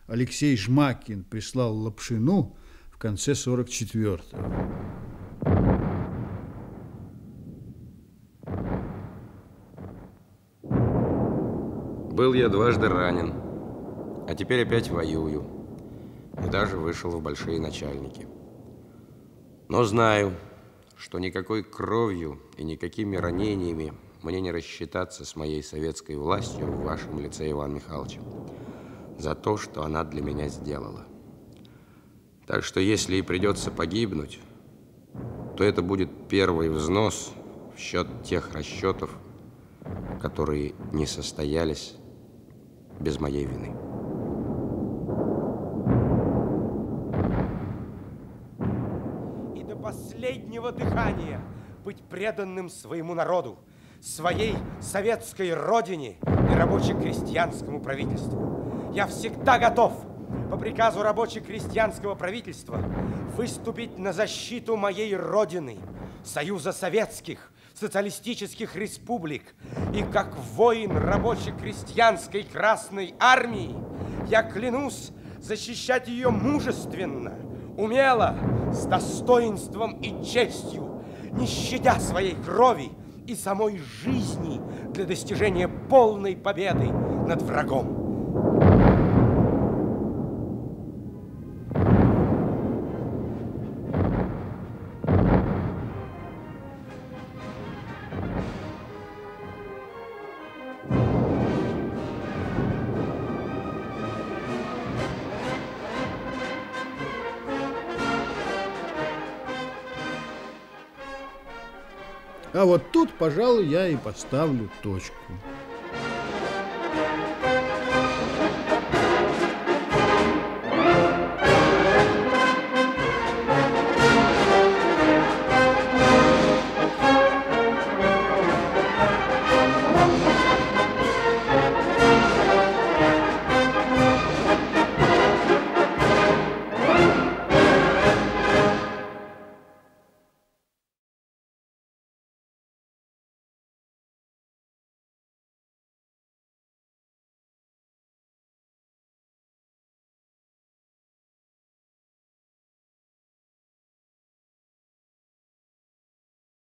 Алексей 0.07 0.57
Жмакин 0.57 1.25
прислал 1.25 1.75
Лапшину 1.77 2.57
в 2.91 2.99
конце 2.99 3.33
44-го. 3.33 4.39
Был 12.15 12.35
я 12.35 12.49
дважды 12.49 12.89
ранен, 12.89 13.48
а 14.29 14.35
теперь 14.35 14.63
опять 14.63 14.91
воюю. 14.91 15.43
И 16.45 16.51
даже 16.51 16.77
вышел 16.77 17.11
в 17.11 17.23
большие 17.23 17.59
начальники. 17.59 18.29
Но 19.69 19.85
знаю, 19.85 20.35
что 20.97 21.19
никакой 21.19 21.65
кровью 21.65 22.39
и 22.59 22.63
никакими 22.63 23.17
ранениями 23.17 23.95
мне 24.23 24.43
не 24.43 24.53
рассчитаться 24.53 25.25
с 25.25 25.35
моей 25.35 25.63
советской 25.63 26.17
властью 26.17 26.67
в 26.67 26.83
вашем 26.83 27.19
лице, 27.19 27.51
Иван 27.51 27.75
Михайлович, 27.75 28.19
за 29.19 29.35
то, 29.35 29.57
что 29.57 29.83
она 29.83 30.05
для 30.05 30.21
меня 30.21 30.49
сделала. 30.49 31.07
Так 32.47 32.65
что 32.65 32.81
если 32.81 33.17
и 33.17 33.23
придется 33.23 33.71
погибнуть, 33.71 34.41
то 35.57 35.65
это 35.65 35.81
будет 35.81 36.29
первый 36.29 36.69
взнос 36.69 37.33
в 37.75 37.79
счет 37.79 38.07
тех 38.25 38.53
расчетов, 38.53 39.11
которые 40.21 40.75
не 40.93 41.07
состоялись 41.07 41.95
без 43.01 43.19
моей 43.19 43.47
вины. 43.47 43.88
Последнего 49.83 50.73
дыхания 50.73 51.41
быть 51.85 52.03
преданным 52.03 52.69
своему 52.69 53.15
народу, 53.15 53.59
своей 54.01 54.55
советской 54.81 55.55
родине 55.55 56.17
и 56.51 56.55
рабоче-крестьянскому 56.55 57.81
правительству. 57.81 58.91
Я 58.93 59.07
всегда 59.07 59.59
готов 59.59 59.93
по 60.51 60.57
приказу 60.57 61.03
рабоче-крестьянского 61.03 62.15
правительства 62.15 62.79
выступить 63.37 63.99
на 63.99 64.13
защиту 64.13 64.77
моей 64.77 65.15
родины, 65.15 65.79
Союза 66.25 66.73
Советских, 66.73 67.53
Социалистических 67.75 68.75
Республик. 68.75 69.55
И 69.95 70.03
как 70.03 70.37
воин 70.55 70.97
рабоче-крестьянской 70.97 72.43
Красной 72.43 73.15
Армии 73.21 73.75
я 74.29 74.43
клянусь 74.43 75.13
защищать 75.41 76.09
ее 76.09 76.31
мужественно, 76.31 77.35
умело, 77.77 78.37
с 78.73 78.87
достоинством 78.87 79.99
и 80.01 80.25
честью, 80.25 81.03
не 81.33 81.47
щадя 81.47 81.99
своей 82.01 82.35
крови 82.35 82.91
и 83.27 83.35
самой 83.35 83.79
жизни 84.03 84.61
для 84.93 85.05
достижения 85.05 85.69
полной 85.69 86.37
победы 86.37 86.87
над 87.27 87.43
врагом. 87.43 88.68
А 112.59 112.65
вот 112.65 112.91
тут, 112.91 113.13
пожалуй, 113.13 113.69
я 113.69 113.87
и 113.87 113.95
поставлю 113.95 114.69
точку. 114.83 115.15